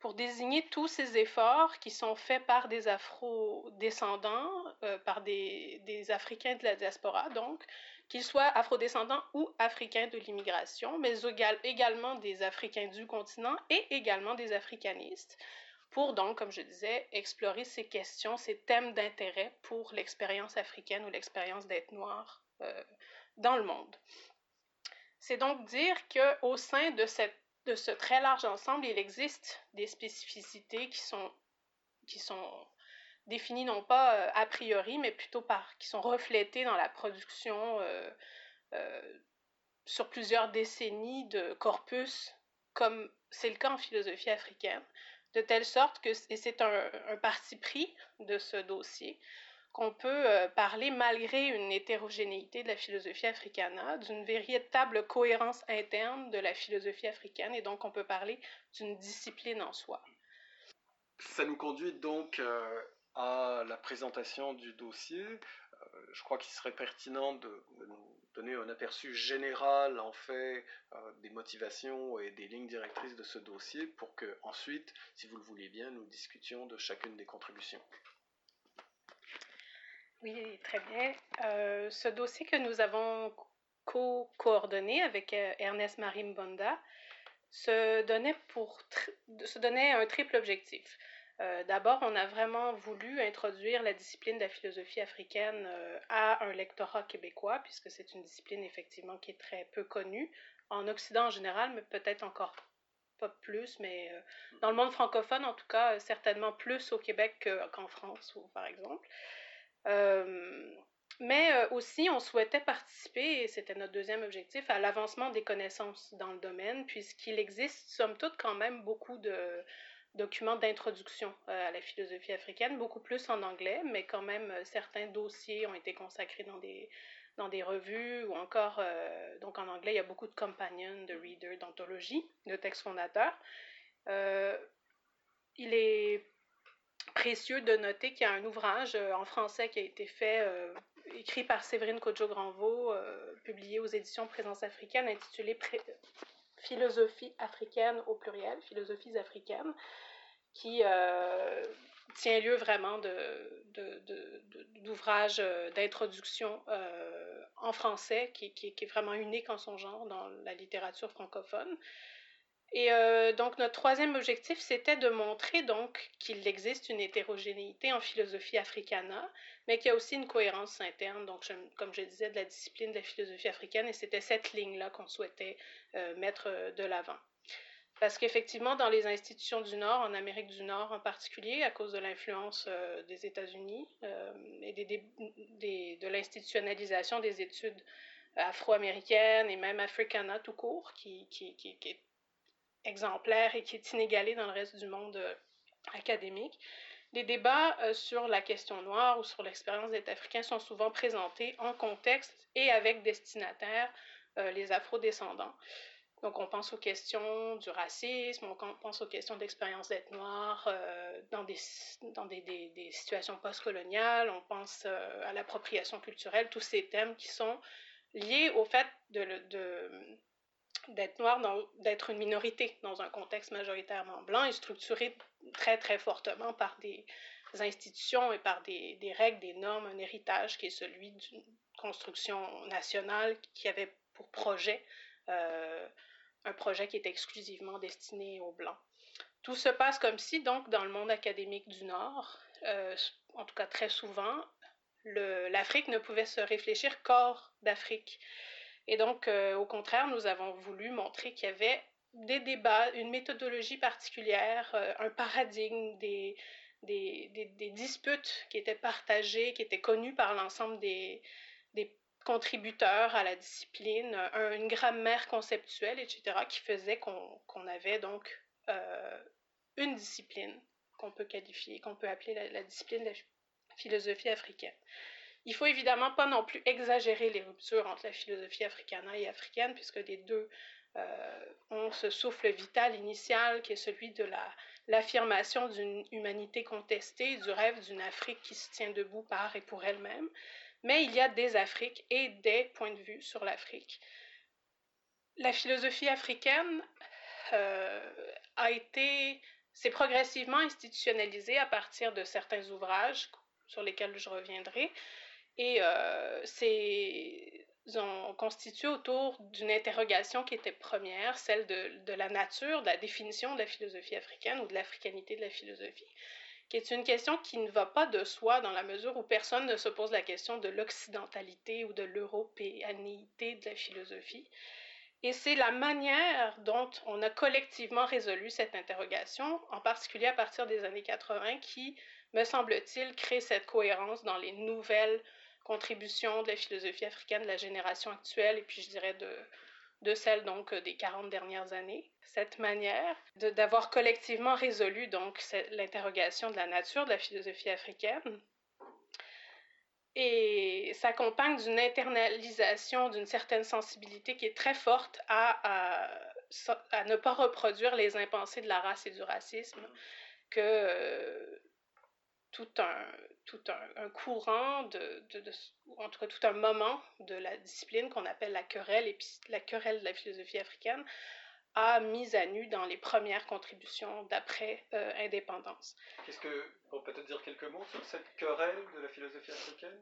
pour 0.00 0.14
désigner 0.14 0.66
tous 0.70 0.86
ces 0.86 1.16
efforts 1.16 1.78
qui 1.78 1.90
sont 1.90 2.14
faits 2.14 2.44
par 2.46 2.68
des 2.68 2.88
afro-descendants, 2.88 4.64
euh, 4.82 4.98
par 4.98 5.22
des, 5.22 5.80
des, 5.86 6.10
Africains 6.10 6.56
de 6.56 6.64
la 6.64 6.76
diaspora, 6.76 7.28
donc, 7.30 7.64
qu'ils 8.08 8.24
soient 8.24 8.42
afro-descendants 8.42 9.22
ou 9.32 9.48
africains 9.58 10.08
de 10.08 10.18
l'immigration, 10.18 10.98
mais 10.98 11.14
également 11.64 12.16
des 12.16 12.42
Africains 12.42 12.88
du 12.88 13.06
continent 13.06 13.56
et 13.70 13.86
également 13.94 14.34
des 14.34 14.52
africanistes 14.52 15.38
pour 15.92 16.14
donc, 16.14 16.38
comme 16.38 16.50
je 16.50 16.62
disais, 16.62 17.06
explorer 17.12 17.64
ces 17.64 17.86
questions, 17.86 18.36
ces 18.36 18.58
thèmes 18.60 18.94
d'intérêt 18.94 19.54
pour 19.62 19.92
l'expérience 19.92 20.56
africaine 20.56 21.04
ou 21.04 21.10
l'expérience 21.10 21.66
d'être 21.66 21.92
noir 21.92 22.42
euh, 22.62 22.84
dans 23.36 23.56
le 23.56 23.62
monde. 23.62 23.94
C'est 25.18 25.36
donc 25.36 25.64
dire 25.66 25.96
qu'au 26.08 26.56
sein 26.56 26.90
de, 26.92 27.06
cette, 27.06 27.38
de 27.66 27.74
ce 27.74 27.90
très 27.90 28.20
large 28.20 28.44
ensemble, 28.44 28.86
il 28.86 28.98
existe 28.98 29.62
des 29.74 29.86
spécificités 29.86 30.88
qui 30.88 31.00
sont, 31.00 31.30
qui 32.06 32.18
sont 32.18 32.66
définies 33.26 33.66
non 33.66 33.84
pas 33.84 34.14
euh, 34.14 34.30
a 34.34 34.46
priori, 34.46 34.98
mais 34.98 35.12
plutôt 35.12 35.42
par, 35.42 35.76
qui 35.78 35.88
sont 35.88 36.00
reflétées 36.00 36.64
dans 36.64 36.76
la 36.76 36.88
production 36.88 37.78
euh, 37.80 38.10
sur 39.84 40.08
plusieurs 40.08 40.50
décennies 40.50 41.28
de 41.28 41.52
corpus, 41.54 42.34
comme 42.72 43.10
c'est 43.32 43.50
le 43.50 43.56
cas 43.56 43.70
en 43.70 43.78
philosophie 43.78 44.30
africaine 44.30 44.82
de 45.34 45.40
telle 45.40 45.64
sorte 45.64 46.00
que, 46.00 46.12
c'est 46.14 46.60
un, 46.60 47.16
parti 47.22 47.56
pris 47.56 47.94
de 48.20 48.38
ce 48.38 48.56
dossier, 48.58 49.18
qu'on 49.72 49.92
peut 49.92 50.08
euh, 50.08 50.48
parler, 50.48 50.90
malgré 50.90 51.48
une 51.48 51.72
hétérogénéité 51.72 52.62
de 52.62 52.68
la 52.68 52.76
philosophie 52.76 53.26
africana, 53.26 53.96
d'une 53.98 54.24
véritable 54.24 55.06
cohérence 55.06 55.64
interne 55.68 56.30
de 56.30 56.38
la 56.38 56.52
philosophie 56.52 57.06
africaine, 57.06 57.54
et 57.54 57.62
donc 57.62 57.84
on 57.84 57.90
peut 57.90 58.04
parler 58.04 58.38
d'une 58.74 58.96
discipline 58.98 59.62
en 59.62 59.72
soi. 59.72 60.02
Ça 61.18 61.44
nous 61.44 61.56
conduit 61.56 61.94
donc 61.94 62.38
euh, 62.38 62.82
à 63.14 63.64
la 63.66 63.76
présentation 63.78 64.52
du 64.52 64.74
dossier. 64.74 65.22
Euh, 65.22 66.06
je 66.12 66.22
crois 66.22 66.36
qu'il 66.36 66.52
serait 66.52 66.74
pertinent 66.74 67.34
de, 67.34 67.64
nous 67.86 68.16
donner 68.34 68.54
un 68.54 68.68
aperçu 68.68 69.14
général 69.14 70.00
en 70.00 70.12
fait 70.12 70.64
euh, 70.94 71.12
des 71.22 71.30
motivations 71.30 72.18
et 72.18 72.30
des 72.30 72.48
lignes 72.48 72.66
directrices 72.66 73.16
de 73.16 73.22
ce 73.22 73.38
dossier 73.38 73.86
pour 73.86 74.14
que 74.14 74.38
ensuite, 74.42 74.92
si 75.16 75.26
vous 75.26 75.36
le 75.36 75.42
voulez 75.42 75.68
bien, 75.68 75.90
nous 75.90 76.04
discutions 76.06 76.66
de 76.66 76.76
chacune 76.76 77.16
des 77.16 77.24
contributions. 77.24 77.80
Oui, 80.22 80.58
très 80.62 80.80
bien. 80.80 81.14
Euh, 81.44 81.90
ce 81.90 82.08
dossier 82.08 82.46
que 82.46 82.56
nous 82.56 82.80
avons 82.80 83.34
co-coordonné 83.84 85.02
avec 85.02 85.32
Ernest 85.32 85.98
Marie 85.98 86.22
Mbonda 86.22 86.78
se 87.50 88.02
donnait, 88.06 88.36
pour 88.48 88.80
se 89.44 89.58
donnait 89.58 89.92
un 89.92 90.06
triple 90.06 90.36
objectif. 90.36 90.98
Euh, 91.42 91.64
d'abord, 91.64 91.98
on 92.02 92.14
a 92.14 92.26
vraiment 92.26 92.72
voulu 92.74 93.20
introduire 93.20 93.82
la 93.82 93.92
discipline 93.92 94.36
de 94.36 94.42
la 94.42 94.48
philosophie 94.48 95.00
africaine 95.00 95.66
euh, 95.66 95.98
à 96.08 96.44
un 96.44 96.52
lectorat 96.52 97.02
québécois, 97.02 97.58
puisque 97.64 97.90
c'est 97.90 98.14
une 98.14 98.22
discipline 98.22 98.62
effectivement 98.62 99.16
qui 99.18 99.32
est 99.32 99.40
très 99.40 99.68
peu 99.72 99.82
connue, 99.82 100.30
en 100.70 100.86
Occident 100.86 101.26
en 101.26 101.30
général, 101.30 101.72
mais 101.74 101.82
peut-être 101.82 102.22
encore 102.22 102.54
pas 103.18 103.30
plus, 103.40 103.78
mais 103.80 104.10
euh, 104.12 104.20
dans 104.60 104.70
le 104.70 104.76
monde 104.76 104.92
francophone, 104.92 105.44
en 105.44 105.54
tout 105.54 105.66
cas, 105.66 105.98
certainement 105.98 106.52
plus 106.52 106.92
au 106.92 106.98
Québec 106.98 107.48
qu'en 107.72 107.88
France, 107.88 108.38
par 108.54 108.66
exemple. 108.66 109.08
mais 111.18 111.66
aussi, 111.70 112.08
on 112.10 112.20
souhaitait 112.20 112.60
participer, 112.60 113.42
et 113.42 113.48
c'était 113.48 113.74
notre 113.74 113.92
deuxième 113.92 114.22
objectif, 114.22 114.68
à 114.70 114.78
l'avancement 114.78 115.30
des 115.30 115.42
connaissances 115.42 116.14
dans 116.14 116.32
le 116.32 116.38
domaine, 116.38 116.86
puisqu'il 116.86 117.38
existe, 117.38 117.88
somme 117.90 118.16
toute, 118.16 118.36
quand 118.38 118.54
même 118.54 118.82
beaucoup 118.82 119.16
de 119.18 119.64
documents 120.14 120.56
d'introduction 120.56 121.32
euh, 121.48 121.68
à 121.68 121.70
la 121.70 121.80
philosophie 121.80 122.32
africaine, 122.32 122.78
beaucoup 122.78 123.00
plus 123.00 123.28
en 123.30 123.42
anglais, 123.42 123.80
mais 123.84 124.04
quand 124.04 124.22
même 124.22 124.50
euh, 124.50 124.64
certains 124.64 125.06
dossiers 125.06 125.66
ont 125.66 125.74
été 125.74 125.94
consacrés 125.94 126.44
dans 126.44 126.58
des, 126.58 126.88
dans 127.36 127.48
des 127.48 127.62
revues 127.62 128.24
ou 128.24 128.34
encore, 128.34 128.76
euh, 128.78 129.38
donc 129.40 129.58
en 129.58 129.68
anglais, 129.68 129.92
il 129.92 129.96
y 129.96 130.00
a 130.00 130.04
beaucoup 130.04 130.26
de 130.26 130.34
companions, 130.34 131.04
de 131.06 131.14
readers, 131.14 131.58
d'anthologies, 131.58 132.26
de 132.46 132.56
textes 132.56 132.82
fondateurs. 132.82 133.36
il 135.56 135.74
est 135.74 136.26
précieux 137.14 137.60
de 137.60 137.76
noter 137.76 138.12
qu'il 138.12 138.26
y 138.26 138.30
a 138.30 138.32
un 138.32 138.44
ouvrage 138.44 138.94
en 138.94 139.24
français 139.24 139.68
qui 139.68 139.78
a 139.78 139.82
été 139.82 140.06
fait, 140.06 140.46
écrit 141.14 141.44
par 141.44 141.62
Séverine 141.64 142.00
Kodjo-Granvaux, 142.00 142.94
publié 143.44 143.80
aux 143.80 143.86
éditions 143.86 144.26
Présence 144.26 144.62
africaine, 144.62 145.08
intitulé 145.08 145.54
philosophie 146.62 147.32
africaine 147.38 148.02
au 148.06 148.14
pluriel, 148.14 148.60
philosophies 148.62 149.16
africaines, 149.18 149.74
qui 150.54 150.82
euh, 150.84 151.64
tient 152.14 152.40
lieu 152.40 152.56
vraiment 152.56 153.00
d'ouvrages 154.84 155.40
euh, 155.40 155.70
d'introduction 155.70 156.60
euh, 156.68 157.44
en 157.56 157.72
français, 157.72 158.30
qui, 158.34 158.52
qui, 158.52 158.74
est 158.80 158.86
vraiment 158.86 159.14
unique 159.14 159.50
en 159.50 159.58
son 159.58 159.78
genre 159.78 160.06
dans 160.06 160.28
la 160.44 160.54
littérature 160.54 161.10
francophone. 161.10 161.76
Et 162.74 162.88
donc 163.36 163.58
notre 163.58 163.72
troisième 163.72 164.14
objectif, 164.14 164.58
c'était 164.58 164.96
de 164.96 165.10
montrer 165.10 165.62
donc 165.62 166.10
qu'il 166.18 166.46
existe 166.48 166.88
une 166.88 167.00
hétérogénéité 167.00 167.92
en 167.92 168.00
philosophie 168.00 168.56
africana, 168.56 169.30
mais 169.68 169.78
qu'il 169.78 169.88
y 169.88 169.90
a 169.90 169.94
aussi 169.94 170.14
une 170.14 170.26
cohérence 170.26 170.80
interne, 170.80 171.26
donc 171.26 171.46
comme 171.76 171.92
je 171.92 172.00
disais, 172.00 172.30
de 172.30 172.36
la 172.36 172.46
discipline 172.46 172.90
de 172.90 172.96
la 172.96 173.02
philosophie 173.02 173.48
africaine, 173.48 173.88
et 173.88 173.92
c'était 173.92 174.22
cette 174.22 174.54
ligne-là 174.54 174.88
qu'on 174.88 175.06
souhaitait 175.06 175.58
mettre 176.16 176.48
de 176.76 176.84
l'avant. 176.84 177.18
Parce 178.02 178.18
qu'effectivement, 178.18 178.74
dans 178.74 178.88
les 178.88 179.06
institutions 179.06 179.60
du 179.60 179.76
Nord, 179.76 180.00
en 180.00 180.12
Amérique 180.12 180.48
du 180.48 180.64
Nord 180.64 180.90
en 180.90 180.98
particulier, 180.98 181.62
à 181.62 181.70
cause 181.70 181.92
de 181.92 181.98
l'influence 181.98 182.64
euh, 182.66 183.00
des 183.04 183.26
États-Unis 183.26 183.86
euh, 184.02 184.32
et 184.60 184.72
de 186.00 186.08
l'institutionnalisation 186.08 187.20
des 187.20 187.40
études 187.40 187.80
afro-américaines 188.34 189.48
et 189.50 189.56
même 189.56 189.78
africana 189.78 190.40
tout 190.40 190.52
court, 190.52 190.92
qui, 190.94 191.28
est 191.64 192.00
exemplaire 192.84 193.54
et 193.54 193.64
qui 193.64 193.76
est 193.76 193.92
inégalée 193.92 194.34
dans 194.34 194.46
le 194.46 194.52
reste 194.52 194.76
du 194.76 194.86
monde 194.86 195.16
euh, 195.16 195.34
académique, 195.94 196.58
les 197.12 197.24
débats 197.24 197.76
sur 197.92 198.26
la 198.26 198.40
question 198.40 198.80
noire 198.80 199.18
ou 199.18 199.24
sur 199.24 199.42
l'expérience 199.42 199.90
d'être 199.90 200.08
africain 200.08 200.42
sont 200.42 200.58
souvent 200.58 200.90
présentés 200.90 201.54
en 201.58 201.74
contexte 201.74 202.48
et 202.54 202.70
avec 202.70 203.02
destinataires 203.02 203.92
les 204.54 204.72
afro-descendants. 204.72 205.54
Donc, 206.22 206.38
on 206.38 206.46
pense 206.46 206.72
aux 206.72 206.78
questions 206.78 207.56
du 207.56 207.68
racisme, 207.70 208.46
on 208.46 208.74
pense 208.74 209.02
aux 209.02 209.08
questions 209.08 209.36
d'expérience 209.36 209.88
d'être 209.88 210.12
noir 210.12 210.64
euh, 210.68 211.20
dans, 211.32 211.42
des, 211.42 211.56
dans 212.14 212.26
des, 212.26 212.40
des, 212.40 212.92
situations 212.92 213.36
postcoloniales, 213.38 214.30
on 214.30 214.40
pense 214.42 214.84
euh, 214.86 215.28
à 215.28 215.32
l'appropriation 215.32 215.98
culturelle, 215.98 216.48
tous 216.48 216.60
ces 216.60 216.86
thèmes 216.86 217.16
qui 217.16 217.26
sont 217.26 217.58
liés 218.14 218.50
au 218.50 218.64
fait 218.64 218.86
de 219.10 219.26
d'être 220.88 221.18
noir, 221.18 221.40
d'être 221.78 222.10
une 222.10 222.18
minorité 222.18 222.78
dans 222.82 223.02
un 223.02 223.08
contexte 223.08 223.50
majoritairement 223.52 224.22
blanc 224.22 224.44
et 224.44 224.52
structuré 224.52 225.16
très, 225.52 225.78
très 225.78 225.98
fortement 225.98 226.52
par 226.52 226.76
des 226.80 227.04
institutions 227.58 228.32
et 228.32 228.38
par 228.38 228.62
des, 228.62 229.14
règles, 229.16 229.40
des 229.40 229.54
normes, 229.54 229.86
un 229.86 229.98
héritage 229.98 230.58
qui 230.58 230.66
est 230.66 230.70
celui 230.70 231.10
d'une 231.10 231.42
construction 231.78 232.66
nationale 232.66 233.36
qui 233.54 233.68
avait 233.68 233.94
pour 234.14 234.28
projet 234.28 234.84
euh, 235.28 235.88
un 236.44 236.52
projet 236.52 236.88
qui 236.88 236.96
est 236.96 237.06
exclusivement 237.06 237.78
destiné 237.78 238.40
aux 238.40 238.52
Blancs. 238.52 238.76
Tout 239.42 239.54
se 239.54 239.68
passe 239.68 239.98
comme 239.98 240.18
si, 240.18 240.42
donc, 240.42 240.68
dans 240.70 240.84
le 240.84 240.90
monde 240.90 241.10
académique 241.10 241.68
du 241.68 241.84
Nord, 241.84 242.38
euh, 242.64 242.96
en 243.34 243.44
tout 243.44 243.54
cas 243.54 243.66
très 243.66 243.88
souvent, 243.88 244.44
l'Afrique 245.04 245.88
ne 245.88 245.98
pouvait 245.98 246.26
se 246.26 246.40
réfléchir 246.40 247.02
qu'hors 247.02 247.52
d'Afrique. 247.62 248.20
Et 248.88 248.96
donc, 248.96 249.28
euh, 249.28 249.54
au 249.56 249.66
contraire, 249.66 250.08
nous 250.08 250.26
avons 250.26 250.52
voulu 250.52 250.90
montrer 250.90 251.34
qu'il 251.34 251.48
y 251.48 251.52
avait 251.52 251.80
des 252.14 252.40
débats, 252.40 252.90
une 252.92 253.10
méthodologie 253.10 253.78
particulière, 253.78 254.70
euh, 254.74 254.94
un 254.98 255.10
paradigme, 255.10 255.96
des, 255.98 256.36
disputes 257.74 258.46
qui 258.50 258.58
étaient 258.58 258.74
partagées, 258.74 259.54
qui 259.54 259.62
étaient 259.62 259.80
connues 259.80 260.14
par 260.14 260.34
l'ensemble 260.34 260.78
des, 260.80 261.22
des 261.74 261.94
contributeurs 262.24 263.14
à 263.14 263.24
la 263.24 263.36
discipline, 263.36 264.16
une 264.34 264.68
grammaire 264.68 265.28
conceptuelle, 265.28 265.98
etc., 265.98 266.36
qui 266.48 266.60
faisait 266.60 266.98
qu'on 266.98 267.66
avait 267.66 267.98
donc 267.98 268.42
euh, 268.68 269.22
une 269.76 269.94
discipline 269.94 270.54
qu'on 270.98 271.10
peut 271.10 271.24
qualifier, 271.24 271.80
qu'on 271.80 271.96
peut 271.96 272.08
appeler 272.08 272.34
la, 272.50 272.62
discipline 272.62 273.02
de 273.02 273.08
la 273.08 273.76
philosophie 273.76 274.28
africaine. 274.28 274.74
Il 275.44 275.54
faut 275.54 275.66
évidemment 275.66 276.12
pas 276.12 276.26
non 276.26 276.44
plus 276.44 276.62
exagérer 276.66 277.30
les 277.30 277.42
ruptures 277.42 277.86
entre 277.86 278.06
la 278.06 278.12
philosophie 278.12 278.64
africaine 278.64 279.08
et 279.14 279.28
africaine, 279.28 279.74
puisque 279.74 279.96
les 279.96 280.18
deux 280.18 280.48
euh, 280.96 281.44
ont 281.70 281.90
ce 281.90 282.10
souffle 282.10 282.48
vital 282.50 282.94
initial 282.94 283.62
qui 283.62 283.72
est 283.72 283.76
celui 283.76 284.10
de 284.10 284.28
l'affirmation 284.88 285.68
d'une 285.68 286.04
humanité 286.12 286.64
contestée, 286.64 287.38
du 287.38 287.50
rêve 287.50 287.82
d'une 287.86 288.00
Afrique 288.02 288.40
qui 288.42 288.54
se 288.54 288.70
tient 288.72 288.90
debout 288.90 289.22
par 289.22 289.56
et 289.56 289.62
pour 289.62 289.84
elle-même. 289.84 290.28
Mais 290.82 291.04
il 291.04 291.12
y 291.12 291.20
a 291.20 291.28
des 291.28 291.56
Afriques 291.56 292.04
et 292.10 292.28
des 292.42 292.64
points 292.74 292.92
de 292.92 293.02
vue 293.02 293.22
sur 293.22 293.44
l'Afrique. 293.44 294.00
La 295.38 295.52
philosophie 295.52 296.08
africaine 296.08 296.82
euh, 297.52 298.32
a 298.56 298.70
été, 298.70 299.40
s'est 299.72 299.90
progressivement 299.90 300.58
institutionnalisée 300.58 301.58
à 301.58 301.66
partir 301.66 302.12
de 302.12 302.22
certains 302.24 302.68
ouvrages 302.70 303.30
sur 303.66 303.82
lesquels 303.82 304.18
je 304.18 304.28
reviendrai, 304.28 304.92
et 305.58 305.78
euh, 305.80 306.40
c'est 306.44 307.48
ont 307.96 308.34
constitué 308.34 308.86
autour 308.86 309.36
d'une 309.40 309.70
interrogation 309.70 310.44
qui 310.44 310.54
était 310.54 310.70
première, 310.70 311.36
celle 311.36 311.66
de, 311.66 312.04
de, 312.06 312.12
la 312.12 312.28
nature, 312.28 312.80
de 312.82 312.86
la 312.86 312.96
définition 312.96 313.54
de 313.54 313.58
la 313.58 313.66
philosophie 313.66 314.14
africaine 314.14 314.60
ou 314.60 314.66
de 314.66 314.74
l'africanité 314.74 315.34
de 315.34 315.40
la 315.40 315.50
philosophie 315.50 316.06
qui 316.72 316.78
est 316.78 316.90
une 316.90 317.04
question 317.04 317.36
qui 317.36 317.58
ne 317.58 317.70
va 317.70 317.84
pas 317.84 318.06
de 318.06 318.24
soi 318.24 318.62
dans 318.62 318.70
la 318.70 318.82
mesure 318.82 319.14
où 319.18 319.22
personne 319.22 319.66
ne 319.66 319.76
se 319.76 319.90
pose 319.90 320.10
la 320.10 320.22
question 320.22 320.56
de 320.56 320.70
l'occidentalité 320.70 321.84
ou 321.84 321.92
de 321.92 322.02
l'européanité 322.02 323.56
de 323.56 323.68
la 323.68 323.76
philosophie. 323.76 324.48
Et 325.22 325.34
c'est 325.34 325.54
la 325.54 325.70
manière 325.70 326.56
dont 326.60 326.88
on 327.04 327.20
a 327.20 327.28
collectivement 327.28 328.06
résolu 328.06 328.48
cette 328.48 328.74
interrogation, 328.74 329.60
en 329.70 329.82
particulier 329.82 330.28
à 330.28 330.32
partir 330.32 330.66
des 330.66 330.82
années 330.82 331.02
80, 331.02 331.58
qui, 331.58 331.94
me 332.32 332.42
semble-t-il, 332.42 333.14
crée 333.16 333.42
cette 333.42 333.66
cohérence 333.66 334.24
dans 334.24 334.38
les 334.38 334.52
nouvelles 334.52 335.22
contributions 335.64 336.42
de 336.42 336.48
la 336.48 336.56
philosophie 336.56 337.04
africaine 337.04 337.42
de 337.42 337.46
la 337.46 337.56
génération 337.56 338.10
actuelle, 338.10 338.58
et 338.58 338.62
puis 338.62 338.82
je 338.82 338.90
dirais 338.90 339.14
de, 339.14 339.30
de 340.02 340.14
celle 340.14 340.44
donc 340.44 340.74
des 340.74 340.96
40 340.96 341.30
dernières 341.30 341.72
années. 341.72 342.10
Cette 342.22 342.58
manière 342.58 343.16
d'avoir 343.36 343.90
collectivement 343.90 344.54
résolu 344.54 345.06
donc 345.08 345.38
l'interrogation 345.72 346.50
de 346.50 346.56
la 346.56 346.66
nature 346.66 347.04
de 347.04 347.10
la 347.10 347.18
philosophie 347.18 347.70
africaine 347.70 348.40
et 350.14 350.92
s'accompagne 350.94 351.56
d'une 351.56 351.78
internalisation 351.78 353.08
d'une 353.08 353.26
certaine 353.26 353.64
sensibilité 353.64 354.36
qui 354.36 354.46
est 354.46 354.56
très 354.56 354.74
forte 354.74 355.20
à, 355.28 356.08
à, 356.90 357.04
ne 357.04 357.16
pas 357.16 357.32
reproduire 357.32 357.96
les 357.96 358.16
impensés 358.16 358.60
de 358.60 358.68
la 358.68 358.80
race 358.80 359.06
et 359.06 359.10
du 359.10 359.22
racisme 359.22 359.86
que 360.50 360.60
euh, 360.60 361.58
tout 362.50 362.68
un, 362.78 363.06
tout 363.52 363.72
un, 363.96 364.08
courant, 364.10 364.84
de, 364.84 365.22
de, 365.30 365.52
en 365.98 366.08
tout 366.08 366.20
cas 366.20 366.26
tout 366.26 366.46
un 366.46 366.52
moment 366.52 367.02
de 367.20 367.34
la 367.34 367.56
discipline 367.58 368.08
qu'on 368.08 368.24
appelle 368.24 368.52
la 368.52 368.62
querelle, 368.62 369.06
et 369.06 369.18
la 369.48 369.60
querelle 369.60 370.00
de 370.00 370.04
la 370.04 370.14
philosophie 370.14 370.58
africaine, 370.58 371.04
a 371.74 372.00
mis 372.00 372.34
à 372.36 372.46
nu 372.46 372.66
dans 372.66 372.84
les 372.86 372.96
premières 372.96 373.46
contributions 373.46 374.24
d'après-indépendance. 374.24 375.96
Euh, 375.96 376.22
Qu'est-ce 376.26 376.40
que, 376.40 376.64
on 376.92 377.00
peut 377.00 377.12
peut-être 377.12 377.26
dire 377.26 377.42
quelques 377.42 377.70
mots 377.70 377.84
sur 377.90 378.04
cette 378.04 378.26
querelle 378.36 378.76
de 378.94 379.00
la 379.00 379.08
philosophie 379.08 379.52
africaine? 379.52 379.98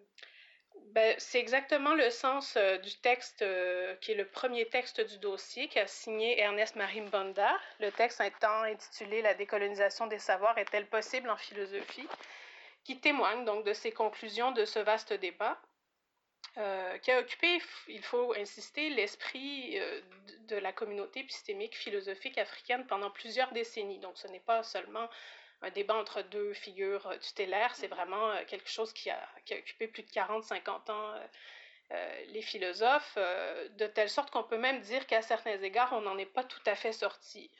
Ben, 0.92 1.14
c'est 1.18 1.40
exactement 1.40 1.94
le 1.94 2.10
sens 2.10 2.56
euh, 2.56 2.78
du 2.78 2.96
texte 2.98 3.42
euh, 3.42 3.96
qui 3.96 4.12
est 4.12 4.16
le 4.16 4.26
premier 4.26 4.68
texte 4.68 5.00
du 5.00 5.18
dossier 5.18 5.68
qu'a 5.68 5.88
signé 5.88 6.38
Ernest 6.40 6.76
Marie 6.76 7.00
Mbonda. 7.00 7.56
Le 7.80 7.90
texte 7.90 8.20
étant 8.20 8.62
intitulé 8.62 9.22
La 9.22 9.34
décolonisation 9.34 10.06
des 10.06 10.20
savoirs 10.20 10.56
est-elle 10.58 10.86
possible 10.86 11.30
en 11.30 11.36
philosophie? 11.36 12.08
Qui 12.84 12.98
témoigne 13.00 13.44
donc 13.44 13.64
de 13.64 13.72
ces 13.72 13.92
conclusions 13.92 14.52
de 14.52 14.64
ce 14.64 14.78
vaste 14.78 15.12
débat. 15.12 15.60
Euh, 16.56 16.98
qui 16.98 17.12
a 17.12 17.20
occupé, 17.20 17.62
il 17.86 18.02
faut 18.02 18.34
insister, 18.34 18.90
l'esprit 18.90 19.78
euh, 19.78 20.00
de 20.48 20.56
la 20.56 20.72
communauté 20.72 21.20
épistémique 21.20 21.76
philosophique 21.76 22.38
africaine 22.38 22.84
pendant 22.88 23.10
plusieurs 23.10 23.52
décennies. 23.52 24.00
Donc 24.00 24.18
ce 24.18 24.26
n'est 24.26 24.40
pas 24.40 24.64
seulement 24.64 25.08
un 25.62 25.70
débat 25.70 25.94
entre 25.94 26.22
deux 26.22 26.52
figures 26.52 27.06
euh, 27.06 27.18
tutélaires, 27.18 27.76
c'est 27.76 27.86
vraiment 27.86 28.32
quelque 28.46 28.68
chose 28.68 28.92
qui 28.92 29.10
a, 29.10 29.28
occupé 29.52 29.86
plus 29.86 30.02
de 30.02 30.10
40-50 30.10 30.90
ans 30.90 31.14
les 32.28 32.42
philosophes, 32.42 33.16
de 33.16 33.86
telle 33.88 34.08
sorte 34.08 34.30
qu'on 34.30 34.44
peut 34.44 34.58
même 34.58 34.80
dire 34.80 35.08
qu'à 35.08 35.22
certains 35.22 35.60
égards, 35.60 35.92
on 35.92 36.00
n'en 36.00 36.18
est 36.18 36.26
pas 36.26 36.44
tout 36.44 36.62
à 36.66 36.76
fait 36.76 36.92
sorti 36.92 37.50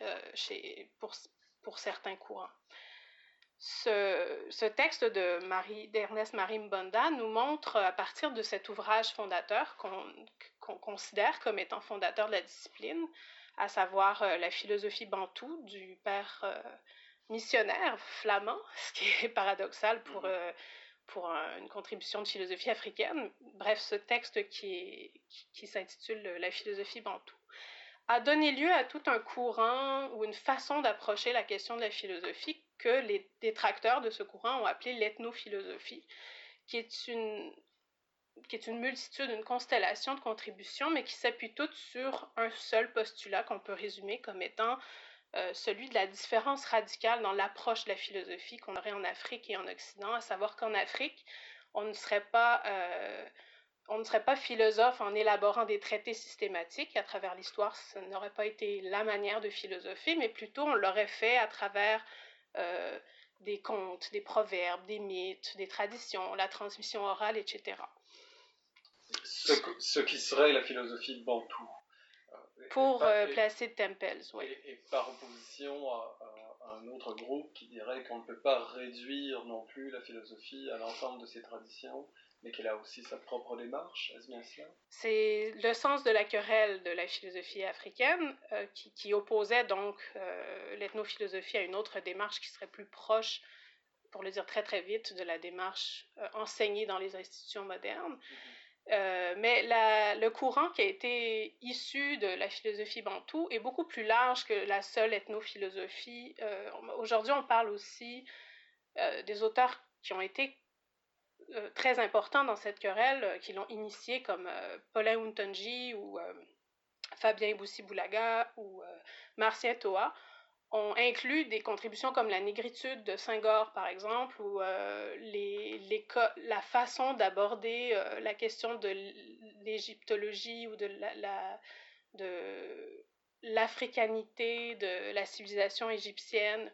pour, 1.00 1.12
pour 1.62 1.81
certains 1.81 2.15
courants. 2.15 2.49
Ce, 3.62 4.67
texte 4.69 5.05
de 5.05 5.45
Marie, 5.45 5.88
d'Ernest 5.88 6.33
Marie 6.33 6.59
Mbonda 6.59 7.11
nous 7.11 7.29
montre, 7.29 7.76
à 7.76 7.93
partir 7.93 8.33
de 8.33 8.43
cet 8.43 8.71
ouvrage 8.71 9.12
fondateur 9.12 9.76
qu'on 9.76 10.79
considère 10.79 11.38
comme 11.40 11.59
étant 11.59 11.83
fondateur 11.83 12.29
de 12.29 12.33
la 12.33 12.40
discipline, 12.40 13.07
à 13.59 13.69
savoir 13.69 14.23
euh, 14.23 14.38
la 14.38 14.50
philosophie 14.50 15.05
bantoue 15.05 15.62
du 15.64 15.99
père 16.05 16.40
euh, 16.45 16.62
missionnaire 17.29 18.00
flamand, 18.00 18.59
ce 18.76 18.93
qui 18.95 19.26
est 19.26 19.29
paradoxal 19.29 20.02
pour, 20.05 20.23
mm-hmm. 20.23 20.31
euh, 20.31 20.52
pour 21.09 21.31
une 21.59 21.69
contribution 21.69 22.23
de 22.23 22.29
philosophie 22.29 22.71
africaine. 22.71 23.31
Bref, 23.57 23.79
ce 23.79 23.97
texte 23.97 24.49
qui, 24.49 25.12
qui 25.52 25.67
s'intitule 25.67 26.23
La 26.38 26.50
philosophie 26.50 27.02
bantoue 27.02 27.37
a 28.09 28.21
donné 28.21 28.52
lieu 28.52 28.73
à 28.73 28.85
tout 28.85 29.02
un 29.07 29.19
courant 29.19 30.09
ou 30.14 30.25
une 30.25 30.35
façon 30.35 30.81
d'approcher 30.81 31.35
la 31.35 31.43
question 31.43 31.76
de 31.76 31.83
la 31.83 31.90
philosophie 31.90 32.64
que 32.80 33.00
les 33.06 33.30
détracteurs 33.40 34.00
de 34.00 34.10
ce 34.10 34.22
courant 34.22 34.62
ont 34.62 34.66
appelé 34.66 34.94
l'ethnophilosophie, 34.94 36.04
qui 36.66 36.78
est 36.78 37.08
une, 37.08 37.54
qui 38.49 38.56
est 38.56 38.66
une 38.66 38.80
multitude, 38.80 39.30
une 39.30 39.44
constellation 39.44 40.14
de 40.14 40.20
contributions, 40.20 40.90
mais 40.90 41.04
qui 41.04 41.14
s'appuient 41.14 41.54
toutes 41.54 41.75
sur 41.75 42.30
un 42.37 42.50
seul 42.50 42.92
postulat 42.92 43.42
qu'on 43.42 43.60
peut 43.60 43.75
résumer 43.75 44.20
comme 44.20 44.42
étant 44.42 44.78
euh, 45.37 45.52
celui 45.54 45.88
de 45.88 45.94
la 45.94 46.06
différence 46.06 46.64
radicale 46.64 47.22
dans 47.22 47.32
l'approche 47.32 47.84
de 47.84 47.90
la 47.90 47.96
philosophie 47.96 48.56
qu'on 48.56 48.76
aurait 48.76 48.92
en 48.92 49.04
Afrique 49.04 49.49
et 49.49 49.56
en 49.56 49.66
Occident, 49.66 50.12
à 50.12 50.20
savoir 50.20 50.56
qu'en 50.56 50.75
Afrique, 50.75 51.25
on 51.75 51.82
ne 51.82 51.92
serait 51.92 52.25
pas... 52.32 52.62
Euh, 52.66 53.28
on 53.92 53.99
ne 53.99 54.04
serait 54.04 54.22
pas 54.22 54.37
philosophe 54.37 55.00
en 55.00 55.16
élaborant 55.16 55.64
des 55.64 55.80
traités 55.80 56.14
systématiques. 56.14 56.96
À 56.96 57.02
travers 57.02 57.34
l'histoire, 57.34 57.75
ce 57.75 57.99
n'aurait 57.99 58.30
pas 58.30 58.46
été 58.46 58.80
la 58.82 59.02
manière 59.02 59.40
de 59.40 59.50
philosopher, 59.50 60.14
mais 60.14 60.28
plutôt 60.28 60.62
on 60.62 60.75
l'aurait 60.75 61.08
fait 61.08 61.37
à 61.37 61.49
travers 61.49 62.00
euh, 62.57 62.99
des 63.40 63.61
contes, 63.61 64.11
des 64.12 64.21
proverbes, 64.21 64.85
des 64.87 64.99
mythes, 64.99 65.57
des 65.57 65.69
traditions, 65.69 66.35
la 66.35 66.49
transmission 66.49 67.02
orale, 67.02 67.37
etc. 67.37 67.76
Ce, 69.25 70.00
qui 70.00 70.19
serait 70.19 70.52
la 70.52 70.62
philosophie 70.62 71.23
bantou. 71.23 71.69
Pour 72.71 73.02
euh, 73.02 73.26
placer 73.28 73.73
Tempels, 73.73 74.23
oui. 74.35 74.45
Et, 74.66 74.76
par 74.90 75.09
opposition 75.09 75.90
à, 75.90 76.19
un 76.73 76.87
autre 76.88 77.14
groupe 77.14 77.52
qui 77.54 77.66
dirait 77.66 78.04
qu'on 78.04 78.19
ne 78.19 78.25
peut 78.25 78.38
pas 78.40 78.64
réduire 78.66 79.45
non 79.47 79.62
plus 79.66 79.90
la 79.90 80.00
philosophie 80.02 80.71
à 80.71 80.78
l'ensemble 80.78 81.21
de 81.21 81.26
ses 81.26 81.42
traditions, 81.42 82.07
mais 82.42 82.50
qu'elle 82.50 82.68
a 82.68 82.76
aussi 82.76 83.02
sa 83.02 83.18
propre 83.18 83.56
démarche, 83.56 84.12
est-ce 84.16 84.26
bien 84.26 84.42
cela 84.42 84.66
C'est 84.88 85.52
le 85.62 85.75
sens 85.75 86.04
de 86.04 86.11
la 86.11 86.25
querelle 86.25 86.82
de 86.82 86.90
la 86.90 87.06
philosophie 87.06 87.64
africaine 87.64 88.37
euh, 88.52 88.66
qui, 88.75 89.12
opposait 89.12 89.64
donc 89.64 89.97
euh, 90.16 90.76
l'ethnophilosophie 90.76 91.59
à 91.59 91.62
une 91.62 91.75
autre 91.75 92.00
démarche 92.00 92.40
qui 92.40 92.49
serait 92.49 92.66
plus 92.66 92.87
proche, 92.87 93.42
pour 94.11 94.23
le 94.23 94.30
dire 94.30 94.47
très 94.47 94.62
très 94.62 94.80
vite, 94.80 95.14
de 95.14 95.23
la 95.23 95.38
démarche 95.38 96.06
euh, 96.18 96.28
enseignée 96.35 96.87
dans 96.87 96.99
les 96.99 97.14
institutions 97.14 97.64
modernes. 97.64 98.18
Mm-hmm. 98.88 99.37
mais 99.37 99.62
le 100.16 100.28
courant 100.30 100.70
qui 100.70 100.80
a 100.80 100.87
été 100.87 101.56
issu 101.61 102.16
de 102.16 102.26
la 102.26 102.49
philosophie 102.49 103.02
bantoue 103.02 103.49
est 103.50 103.61
beaucoup 103.61 103.85
plus 103.85 104.04
large 104.04 104.44
que 104.47 104.54
la 104.66 104.80
seule 104.82 105.12
ethnophilosophie. 105.12 106.35
Aujourd'hui, 106.97 107.32
on 107.32 107.44
parle 107.44 107.68
aussi 107.68 108.25
des 109.26 109.42
auteurs 109.42 109.78
qui 110.02 110.12
ont 110.12 110.20
été 110.20 110.49
euh, 110.49 110.60
très 111.75 111.99
importants 111.99 112.45
dans 112.45 112.57
cette 112.57 112.78
querelle 112.78 113.25
euh, 113.25 113.38
qui 113.38 113.52
l'ont 113.52 113.66
initié, 113.69 114.23
comme 114.23 114.47
euh, 114.47 114.78
Paulin 114.92 115.19
Untonji 115.19 115.95
ou 115.95 116.19
Fabien 117.16 117.54
Boussi-Boulaga 117.54 118.52
ou 118.57 118.83
Martien 119.37 119.75
Toa, 119.75 120.14
ont 120.71 120.95
inclus 120.97 121.47
des 121.47 121.61
contributions 121.61 122.12
comme 122.12 122.28
la 122.28 122.40
négritude 122.40 123.02
de 123.02 123.16
Senghor, 123.16 123.73
par 123.73 123.88
exemple, 123.88 124.40
ou 124.40 124.61
la 124.61 126.61
façon 126.62 127.14
d'aborder 127.14 128.00
la 128.21 128.33
question 128.35 128.76
de 128.76 128.88
l'égyptologie 129.64 130.69
ou 130.69 130.76
de 130.76 130.87
la, 130.87 131.61
de 132.14 133.04
l'africanité 133.42 134.76
de 134.76 135.12
la 135.12 135.26
civilisation 135.26 135.90
égyptienne 135.90 136.71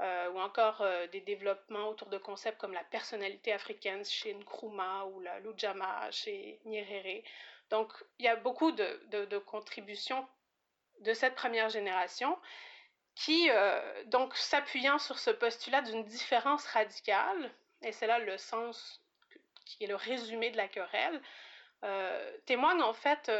euh, 0.00 0.30
ou 0.30 0.40
encore 0.40 0.80
euh, 0.80 1.06
des 1.08 1.20
développements 1.20 1.88
autour 1.88 2.08
de 2.08 2.18
concepts 2.18 2.58
comme 2.60 2.72
la 2.72 2.82
personnalité 2.82 3.52
africaine 3.52 4.04
chez 4.04 4.34
Nkrumah 4.34 5.06
ou 5.06 5.20
la 5.20 5.38
Lujama 5.40 6.10
chez 6.10 6.58
Nyerere. 6.64 7.22
Donc, 7.70 7.92
il 8.18 8.24
y 8.24 8.28
a 8.28 8.34
beaucoup 8.34 8.72
de, 8.72 9.38
contributions 9.38 10.26
de 11.00 11.14
cette 11.14 11.36
première 11.36 11.68
génération 11.68 12.36
qui, 13.14 13.48
euh, 13.50 14.04
donc, 14.06 14.34
s'appuyant 14.36 14.98
sur 14.98 15.18
ce 15.20 15.30
postulat 15.30 15.82
d'une 15.82 16.04
différence 16.04 16.66
radicale, 16.66 17.52
et 17.82 17.92
c'est 17.92 18.08
là 18.08 18.18
le 18.18 18.36
sens 18.36 19.00
qui 19.64 19.84
est 19.84 19.86
le 19.86 19.96
résumé 19.96 20.50
de 20.50 20.56
la 20.56 20.68
querelle, 20.68 21.20
témoignent 22.46 22.82
en 22.82 22.94
fait 22.94 23.30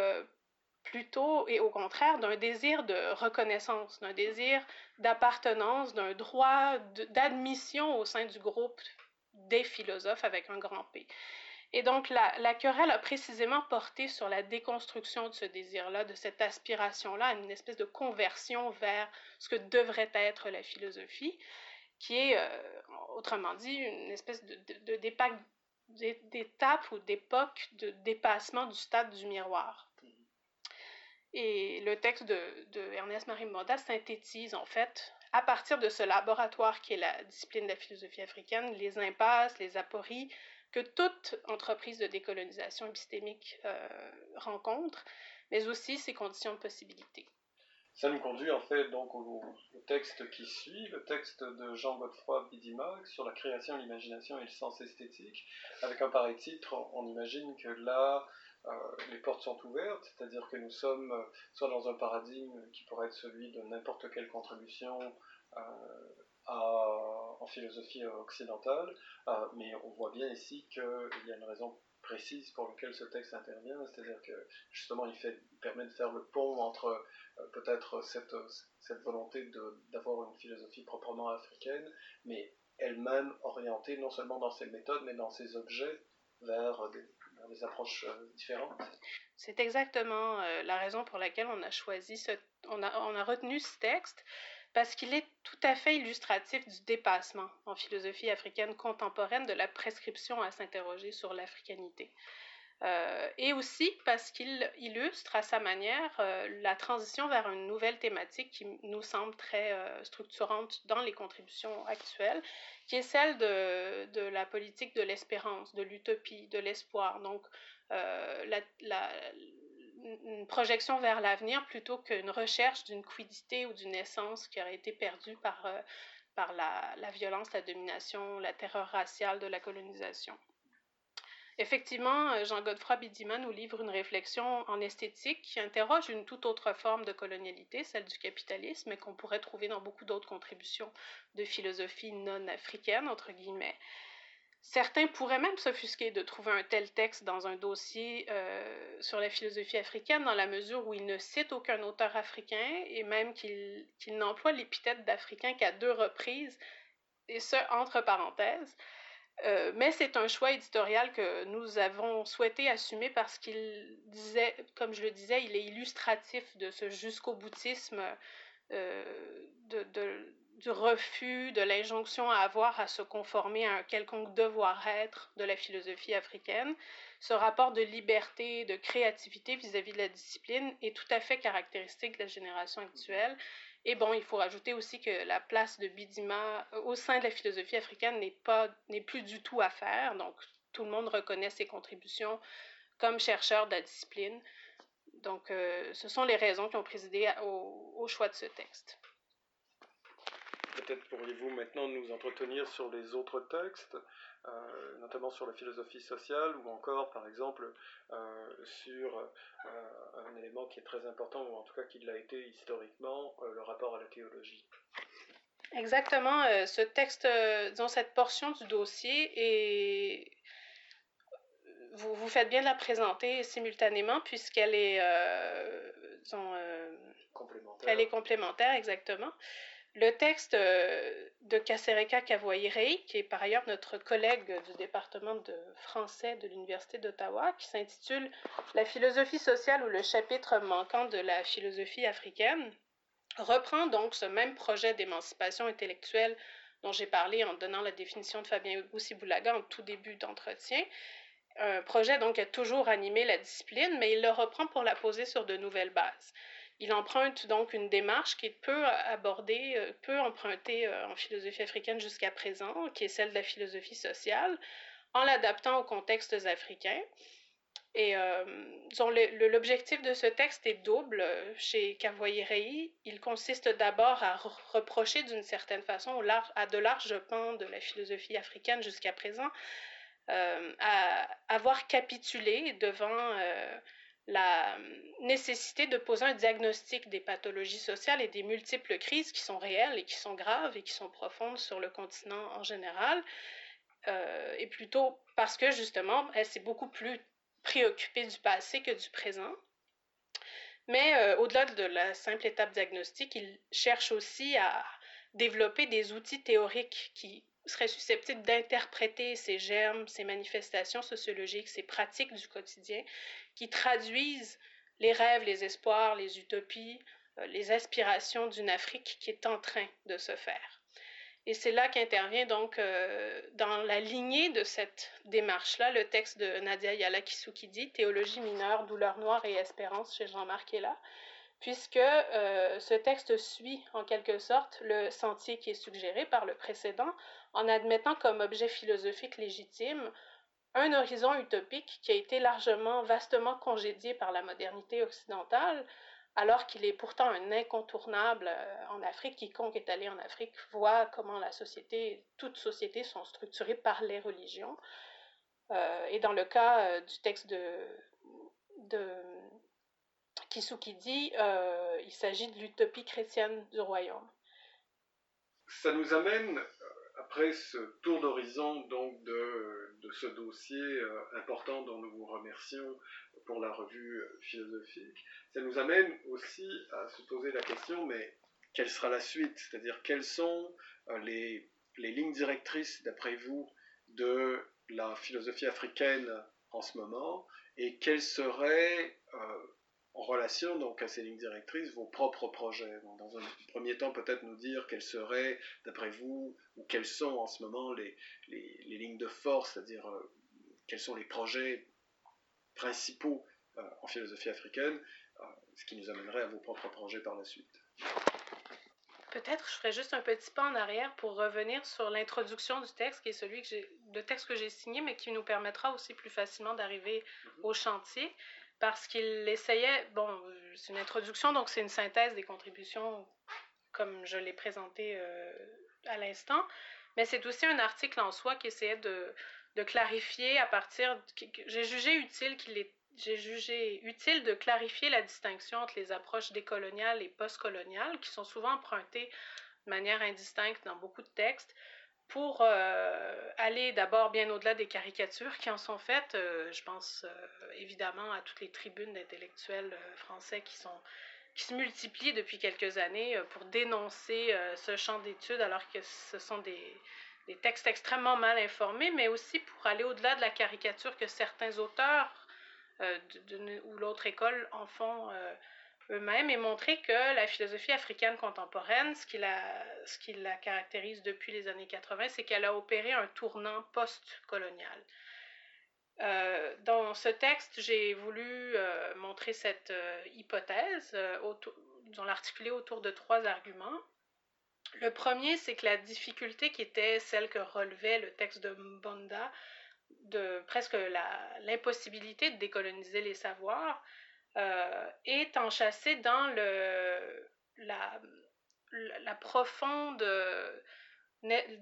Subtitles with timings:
[0.85, 4.65] plutôt et au contraire d'un désir de reconnaissance, d'un désir
[4.99, 6.79] d'appartenance, d'un droit
[7.11, 8.81] d'admission au sein du groupe
[9.33, 11.07] des philosophes avec un grand P.
[11.77, 16.41] Et donc la, querelle a précisément porté sur la déconstruction de ce désir-là, de cette
[16.41, 21.37] aspiration-là, une espèce de conversion vers ce que devrait être la philosophie,
[21.99, 22.63] qui est, euh,
[23.17, 24.45] autrement dit, une espèce
[25.89, 29.84] d'étape ou d'époque de dépassement du stade du miroir.
[31.37, 36.81] Et le texte de, Ernest Marie Moda synthétise en fait, à partir de ce laboratoire
[36.81, 40.33] qui est la discipline de la philosophie africaine, les impasses, les apories
[40.71, 43.89] que toute entreprise de décolonisation épistémique euh,
[44.37, 45.05] rencontre,
[45.51, 47.27] mais aussi ses conditions de possibilité.
[47.95, 49.43] Ça nous conduit en fait donc au,
[49.87, 54.81] texte qui suit, le texte de Jean-Godefroy Bidimac sur la création, l'imagination et le sens
[54.81, 55.45] esthétique.
[55.83, 58.21] Avec un pareil titre, on imagine que euh,
[59.11, 61.23] les portes sont ouvertes, c'est-à-dire que nous sommes euh,
[61.53, 64.99] soit dans un paradigme qui pourrait être celui de n'importe quelle contribution
[65.57, 65.61] euh,
[66.47, 68.95] en philosophie occidentale,
[69.55, 70.83] mais on voit bien ici qu'il
[71.27, 75.15] y a une raison précise pour laquelle ce texte intervient, c'est-à-dire que justement il,
[75.63, 77.03] permet de faire le pont entre
[77.53, 78.35] peut-être cette,
[78.81, 79.51] cette, volonté
[79.93, 81.91] d'avoir une philosophie proprement africaine,
[82.27, 86.01] mais elle-même orientée non seulement dans ses méthodes, mais dans ses objets
[86.43, 87.05] vers des,
[87.49, 88.81] des approches euh, différentes.
[89.37, 92.33] C'est exactement euh, la raison pour laquelle on a choisi ce,
[92.69, 94.25] on a, on a retenu ce texte
[94.73, 99.69] parce qu'il est tout à fait illustratif du dépassement en philosophie africaine contemporaine de la
[99.69, 102.13] prescription à s'interroger sur l'africanité.
[102.85, 106.21] Euh, et aussi parce qu'il illustre à sa manière
[106.61, 112.43] la transition vers une nouvelle thématique qui nous semble très structurante dans les contributions actuelles,
[112.87, 117.21] qui est celle de, la politique de l'espérance, de l'utopie, de l'espoir.
[117.21, 117.43] Donc,
[117.93, 118.61] euh,
[120.25, 124.93] une projection vers l'avenir plutôt qu'une recherche d'une quiddité ou d'une essence qui aurait été
[124.93, 125.81] perdue par, euh,
[126.37, 130.37] la violence, la domination, la terreur raciale de la colonisation.
[131.59, 136.73] Effectivement, euh, Jean-Godefroy Bidima nous livre une réflexion en esthétique qui interroge une toute autre
[136.73, 140.93] forme de colonialité, celle du capitalisme, et qu'on pourrait trouver dans beaucoup d'autres contributions
[141.37, 143.77] de philosophie non africaine, entre guillemets.
[144.63, 149.29] Certains pourraient même s'offusquer de trouver un tel texte dans un dossier euh, sur la
[149.29, 153.87] philosophie africaine, dans la mesure où il ne cite aucun auteur africain et même qu'il
[154.13, 156.59] n'emploie l'épithète d'africain qu'à deux reprises,
[157.29, 158.77] et ce, entre parenthèses.
[159.45, 164.95] Euh, mais c'est un choix éditorial que nous avons souhaité assumer parce qu'il disait, comme
[164.95, 168.03] je le disais, il est illustratif de ce jusqu'au boutisme
[168.71, 169.05] euh,
[169.71, 169.85] de,
[170.59, 175.57] du refus, de l'injonction à avoir à se conformer à un quelconque devoir-être de la
[175.57, 176.75] philosophie africaine.
[177.21, 182.19] Ce rapport de liberté, de créativité vis-à-vis de la discipline est tout à fait caractéristique
[182.19, 183.37] de la génération actuelle.
[183.87, 187.25] Et bon, il faut rajouter aussi que la place de Bidima euh, au sein de
[187.25, 190.15] la philosophie africaine n'est pas n'est plus du tout à faire.
[190.17, 190.35] Donc,
[190.73, 192.41] tout le monde reconnaît ses contributions
[192.99, 194.41] comme chercheur de la discipline.
[195.23, 198.99] Donc, euh, ce sont les raisons qui ont présidé au choix de ce texte.
[200.75, 203.97] Peut-être pourriez-vous maintenant nous entretenir sur les autres textes,
[204.47, 207.73] euh, notamment sur la philosophie sociale ou encore, par exemple,
[208.13, 209.27] euh, sur euh,
[210.27, 213.63] un élément qui est très important, ou en tout cas qui l'a été historiquement, le
[213.63, 214.65] rapport à la théologie.
[215.73, 216.45] Exactement.
[216.67, 217.27] ce texte,
[217.71, 220.31] disons, cette portion du dossier et
[221.93, 225.01] Vous, vous faites bien de la présenter simultanément puisqu'elle est,
[226.23, 226.53] disons,
[227.33, 227.89] complémentaire.
[227.89, 229.33] Elle est complémentaire, exactement.
[229.97, 235.55] Le texte euh, de Kasereka Kavoirei, qui est par ailleurs notre collègue du département de
[235.77, 238.29] français de l'Université d'Ottawa, qui s'intitule
[238.75, 242.73] La philosophie sociale ou le chapitre manquant de la philosophie africaine,
[243.39, 246.37] reprend donc ce même projet d'émancipation intellectuelle
[246.83, 250.83] dont j'ai parlé en donnant la définition de Fabien Boussi-Boulaga en tout début d'entretien.
[251.57, 254.97] Un projet donc qui a toujours animé la discipline, mais il le reprend pour la
[254.97, 256.35] poser sur de nouvelles bases.
[256.81, 261.63] Il emprunte donc une démarche qui est peu abordée, euh, peu empruntée euh, en philosophie
[261.63, 264.59] africaine jusqu'à présent, qui est celle de la philosophie sociale,
[265.13, 267.03] en l'adaptant aux contextes africains.
[267.95, 268.45] Et euh,
[269.51, 271.25] l'objectif de ce texte est double
[271.57, 272.91] chez Cavoyer-Rey.
[273.05, 274.35] Il consiste d'abord à
[274.73, 276.21] reprocher d'une certaine façon
[276.57, 279.49] à de larges pans de la philosophie africaine jusqu'à présent
[280.27, 283.37] à avoir capitulé devant
[284.27, 284.79] la
[285.21, 289.99] nécessité de poser un diagnostic des pathologies sociales et des multiples crises qui sont réelles
[289.99, 293.23] et qui sont graves et qui sont profondes sur le continent en général,
[294.09, 297.21] euh, et plutôt parce que justement, elle s'est beaucoup plus
[297.63, 299.53] préoccupée du passé que du présent.
[300.89, 304.85] Mais euh, au-delà de la simple étape diagnostique, il cherche aussi à
[305.33, 312.35] développer des outils théoriques qui serait susceptible d'interpréter ces germes, ces manifestations sociologiques, ces pratiques
[312.35, 313.03] du quotidien
[313.55, 314.59] qui traduisent
[315.01, 317.01] les rêves, les espoirs, les utopies,
[317.39, 320.81] euh, les aspirations d'une Afrique qui est en train de se faire.
[321.47, 326.61] Et c'est là qu'intervient donc euh, dans la lignée de cette démarche-là le texte de
[326.61, 330.97] Nadia Yala dit Théologie mineure, douleur noire et espérance chez Jean-Marc là
[331.61, 336.55] puisque euh, ce texte suit en quelque sorte le sentier qui est suggéré par le
[336.55, 337.11] précédent,
[337.53, 340.11] en admettant comme objet philosophique légitime
[340.75, 345.87] un horizon utopique qui a été largement, vastement congédié par la modernité occidentale,
[346.37, 349.37] alors qu'il est pourtant un incontournable euh, en Afrique.
[349.37, 354.19] Quiconque est allé en Afrique voit comment la société, toutes sociétés sont structurées par les
[354.19, 354.77] religions.
[355.71, 357.59] Euh, et dans le cas du texte de,
[358.89, 359.01] de
[360.55, 364.29] Kisuki dit euh, il s'agit de l'utopie chrétienne du royaume.
[365.67, 366.63] Ça nous amène, euh,
[367.17, 373.01] après ce tour d'horizon donc de, ce dossier euh, important dont nous vous remercions
[373.47, 378.39] pour la revue philosophique, ça nous amène aussi à se poser la question, mais
[378.75, 379.59] quelle sera la suite?
[379.59, 380.73] C'est-à-dire quelles sont
[381.23, 383.69] les, les lignes directrices, d'après vous,
[384.07, 386.31] de la philosophie africaine
[386.71, 387.45] en ce moment?
[387.77, 389.19] Et quelles seraient
[390.15, 393.01] en relation donc à ces lignes directrices vos propres projets.
[393.19, 397.47] dans un premier temps, peut-être nous dire quelles seraient, d'après vous, ou quelles sont en
[397.47, 398.17] ce moment les,
[398.49, 400.33] les, lignes de force, c'est-à-dire euh,
[400.87, 401.87] quels sont les projets
[402.77, 403.45] principaux
[403.79, 405.01] euh, en philosophie africaine,
[405.41, 405.45] euh,
[405.77, 407.81] ce qui nous amènerait à vos propres projets par la suite.
[409.33, 413.21] Peut-être je ferai juste un petit pas en arrière pour revenir sur l'introduction du texte,
[413.23, 416.15] qui est celui que j'ai, le texte que j'ai signé, mais qui nous permettra aussi
[416.15, 417.51] plus facilement d'arriver mm-hmm.
[417.65, 418.33] au chantier
[418.85, 420.29] parce qu'il essayait, bon,
[420.77, 423.27] c'est une introduction, donc c'est une synthèse des contributions
[423.93, 425.53] comme je l'ai présenté euh,
[426.05, 426.63] à l'instant,
[427.17, 429.35] mais c'est aussi un article en soi qui essayait de,
[429.77, 431.19] de clarifier à partir,
[431.67, 436.51] j'ai jugé utile qu'il est j'ai jugé utile de clarifier la distinction entre les approches
[436.53, 439.31] décoloniales et postcoloniales, qui sont souvent empruntées
[439.87, 441.75] de manière indistincte dans beaucoup de textes,
[442.29, 446.35] pour euh, aller d'abord bien au-delà des caricatures qui en sont faites.
[446.35, 451.01] Euh, je pense euh, évidemment à toutes les tribunes d'intellectuels français qui sont
[451.55, 456.59] qui se multiplient depuis quelques années pour dénoncer ce champ d'études alors que ce sont
[456.59, 456.97] des,
[457.47, 461.79] des, textes extrêmement mal informés, mais aussi pour aller au-delà de la caricature que certains
[461.79, 462.49] auteurs
[463.47, 465.31] d'une ou l'autre école en font
[466.11, 471.87] eux-mêmes et montrer que la philosophie africaine contemporaine, ce qui la, caractérise depuis les années
[471.87, 475.05] 80, c'est qu'elle a opéré un tournant post-colonial.
[476.21, 481.75] Euh, dans ce texte, j'ai voulu euh, montrer cette euh, hypothèse, autour,
[482.25, 484.01] l'articuler autour de trois arguments.
[485.01, 489.51] Le premier, c'est que la difficulté qui était celle que relevait le texte de Mbonda,
[490.27, 490.97] de presque
[491.61, 494.03] l'impossibilité de décoloniser les savoirs,
[494.57, 500.25] euh, est enchâssée dans le, la, profonde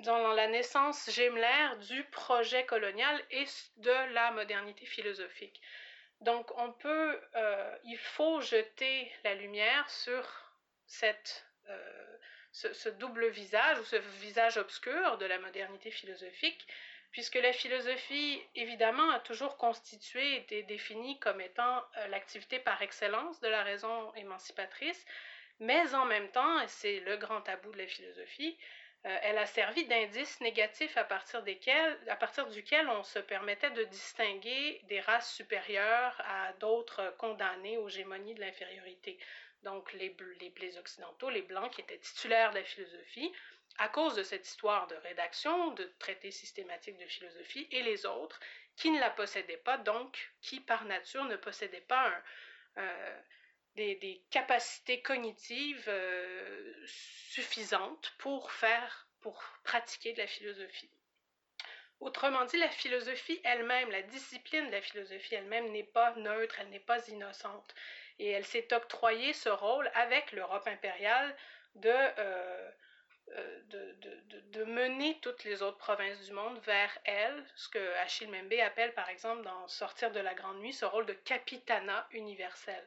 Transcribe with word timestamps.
dans 0.00 0.32
la 0.32 0.48
naissance 0.48 1.10
gémellaire 1.10 1.78
du 1.78 2.02
projet 2.04 2.66
colonial 2.66 3.22
et 3.30 3.44
de 3.76 4.12
la 4.14 4.32
modernité 4.32 4.86
philosophique. 4.86 5.60
Donc, 6.22 6.50
on 6.56 6.72
peut, 6.72 7.20
euh, 7.34 7.78
il 7.84 7.98
faut 7.98 8.40
jeter 8.40 9.12
la 9.24 9.34
lumière 9.34 9.88
sur 9.90 10.24
cette, 10.86 11.46
euh, 11.68 12.18
ce, 12.52 12.88
double 12.90 13.28
visage 13.28 13.78
ou 13.80 13.84
ce 13.84 13.96
visage 14.20 14.56
obscur 14.56 15.18
de 15.18 15.26
la 15.26 15.38
modernité 15.38 15.90
philosophique 15.90 16.66
puisque 17.12 17.36
la 17.36 17.52
philosophie, 17.52 18.42
évidemment, 18.54 19.10
a 19.10 19.20
toujours 19.20 19.56
constitué, 19.56 20.36
été 20.36 20.62
définie 20.64 21.18
comme 21.20 21.40
étant 21.40 21.76
euh, 21.98 22.08
l'activité 22.08 22.58
par 22.58 22.80
excellence 22.82 23.40
de 23.40 23.48
la 23.48 23.62
raison 23.62 24.12
émancipatrice, 24.14 25.04
mais 25.60 25.94
en 25.94 26.06
même 26.06 26.30
temps, 26.30 26.60
et 26.60 26.68
c'est 26.68 27.00
le 27.00 27.16
grand 27.18 27.42
tabou 27.42 27.70
de 27.70 27.78
la 27.78 27.86
philosophie, 27.86 28.58
euh, 29.04 29.18
elle 29.22 29.38
a 29.38 29.46
servi 29.46 29.84
d'indice 29.84 30.40
négatif 30.40 30.96
à 30.96 31.04
partir, 31.04 31.42
desquels, 31.42 31.98
à 32.08 32.16
partir 32.16 32.46
duquel 32.48 32.88
on 32.88 33.02
se 33.02 33.18
permettait 33.18 33.70
de 33.70 33.84
distinguer 33.84 34.80
des 34.84 35.00
races 35.00 35.34
supérieures 35.34 36.20
à 36.24 36.52
d'autres 36.54 37.14
condamnées 37.18 37.76
aux 37.78 37.88
gémonies 37.88 38.34
de 38.34 38.40
l'infériorité. 38.40 39.18
Donc 39.64 39.92
les, 39.92 40.16
les, 40.40 40.52
les 40.60 40.78
occidentaux, 40.78 41.30
les 41.30 41.42
blancs 41.42 41.70
qui 41.72 41.80
étaient 41.80 41.98
titulaires 41.98 42.50
de 42.50 42.58
la 42.58 42.64
philosophie, 42.64 43.32
à 43.78 43.88
cause 43.88 44.14
de 44.14 44.22
cette 44.22 44.46
histoire 44.46 44.86
de 44.86 44.94
rédaction, 44.96 45.72
de 45.72 45.92
traité 45.98 46.30
systématique 46.30 46.98
de 46.98 47.06
philosophie, 47.06 47.66
et 47.70 47.82
les 47.82 48.06
autres 48.06 48.38
qui 48.76 48.90
ne 48.90 49.00
la 49.00 49.10
possédaient 49.10 49.56
pas, 49.56 49.78
donc 49.78 50.32
qui 50.40 50.60
par 50.60 50.84
nature 50.84 51.24
ne 51.24 51.36
possédaient 51.36 51.80
pas 51.80 52.12
euh, 52.78 53.20
des, 53.74 54.22
capacités 54.30 55.00
cognitives 55.02 55.84
euh, 55.88 56.74
suffisantes 56.86 58.12
pour 58.18 58.52
faire, 58.52 59.08
pour 59.20 59.42
pratiquer 59.64 60.12
de 60.12 60.18
la 60.18 60.26
philosophie. 60.26 60.90
Autrement 62.00 62.44
dit, 62.46 62.56
la 62.56 62.68
philosophie 62.68 63.40
elle-même, 63.44 63.90
la 63.90 64.02
discipline 64.02 64.66
de 64.66 64.72
la 64.72 64.82
philosophie 64.82 65.36
elle-même 65.36 65.70
n'est 65.70 65.84
pas 65.84 66.14
neutre, 66.16 66.56
elle 66.58 66.70
n'est 66.70 66.80
pas 66.80 67.06
innocente. 67.08 67.74
Et 68.18 68.28
elle 68.30 68.44
s'est 68.44 68.74
octroyée 68.74 69.32
ce 69.32 69.48
rôle 69.48 69.88
avec 69.94 70.32
l'Europe 70.32 70.66
impériale 70.66 71.36
de, 71.76 71.90
euh, 71.90 72.70
de, 73.68 73.92
de, 74.00 74.40
de, 74.52 74.64
mener 74.64 75.18
toutes 75.20 75.44
les 75.44 75.62
autres 75.62 75.78
provinces 75.78 76.20
du 76.22 76.32
monde 76.32 76.58
vers 76.60 76.96
elle, 77.04 77.44
ce 77.56 77.68
que 77.68 77.94
Achille 78.02 78.30
Membe 78.30 78.52
appelle 78.64 78.92
par 78.94 79.08
exemple 79.08 79.42
dans 79.42 79.68
Sortir 79.68 80.10
de 80.10 80.20
la 80.20 80.34
Grande 80.34 80.58
Nuit, 80.58 80.72
ce 80.72 80.84
rôle 80.84 81.06
de 81.06 81.12
capitana 81.12 82.06
universel. 82.12 82.86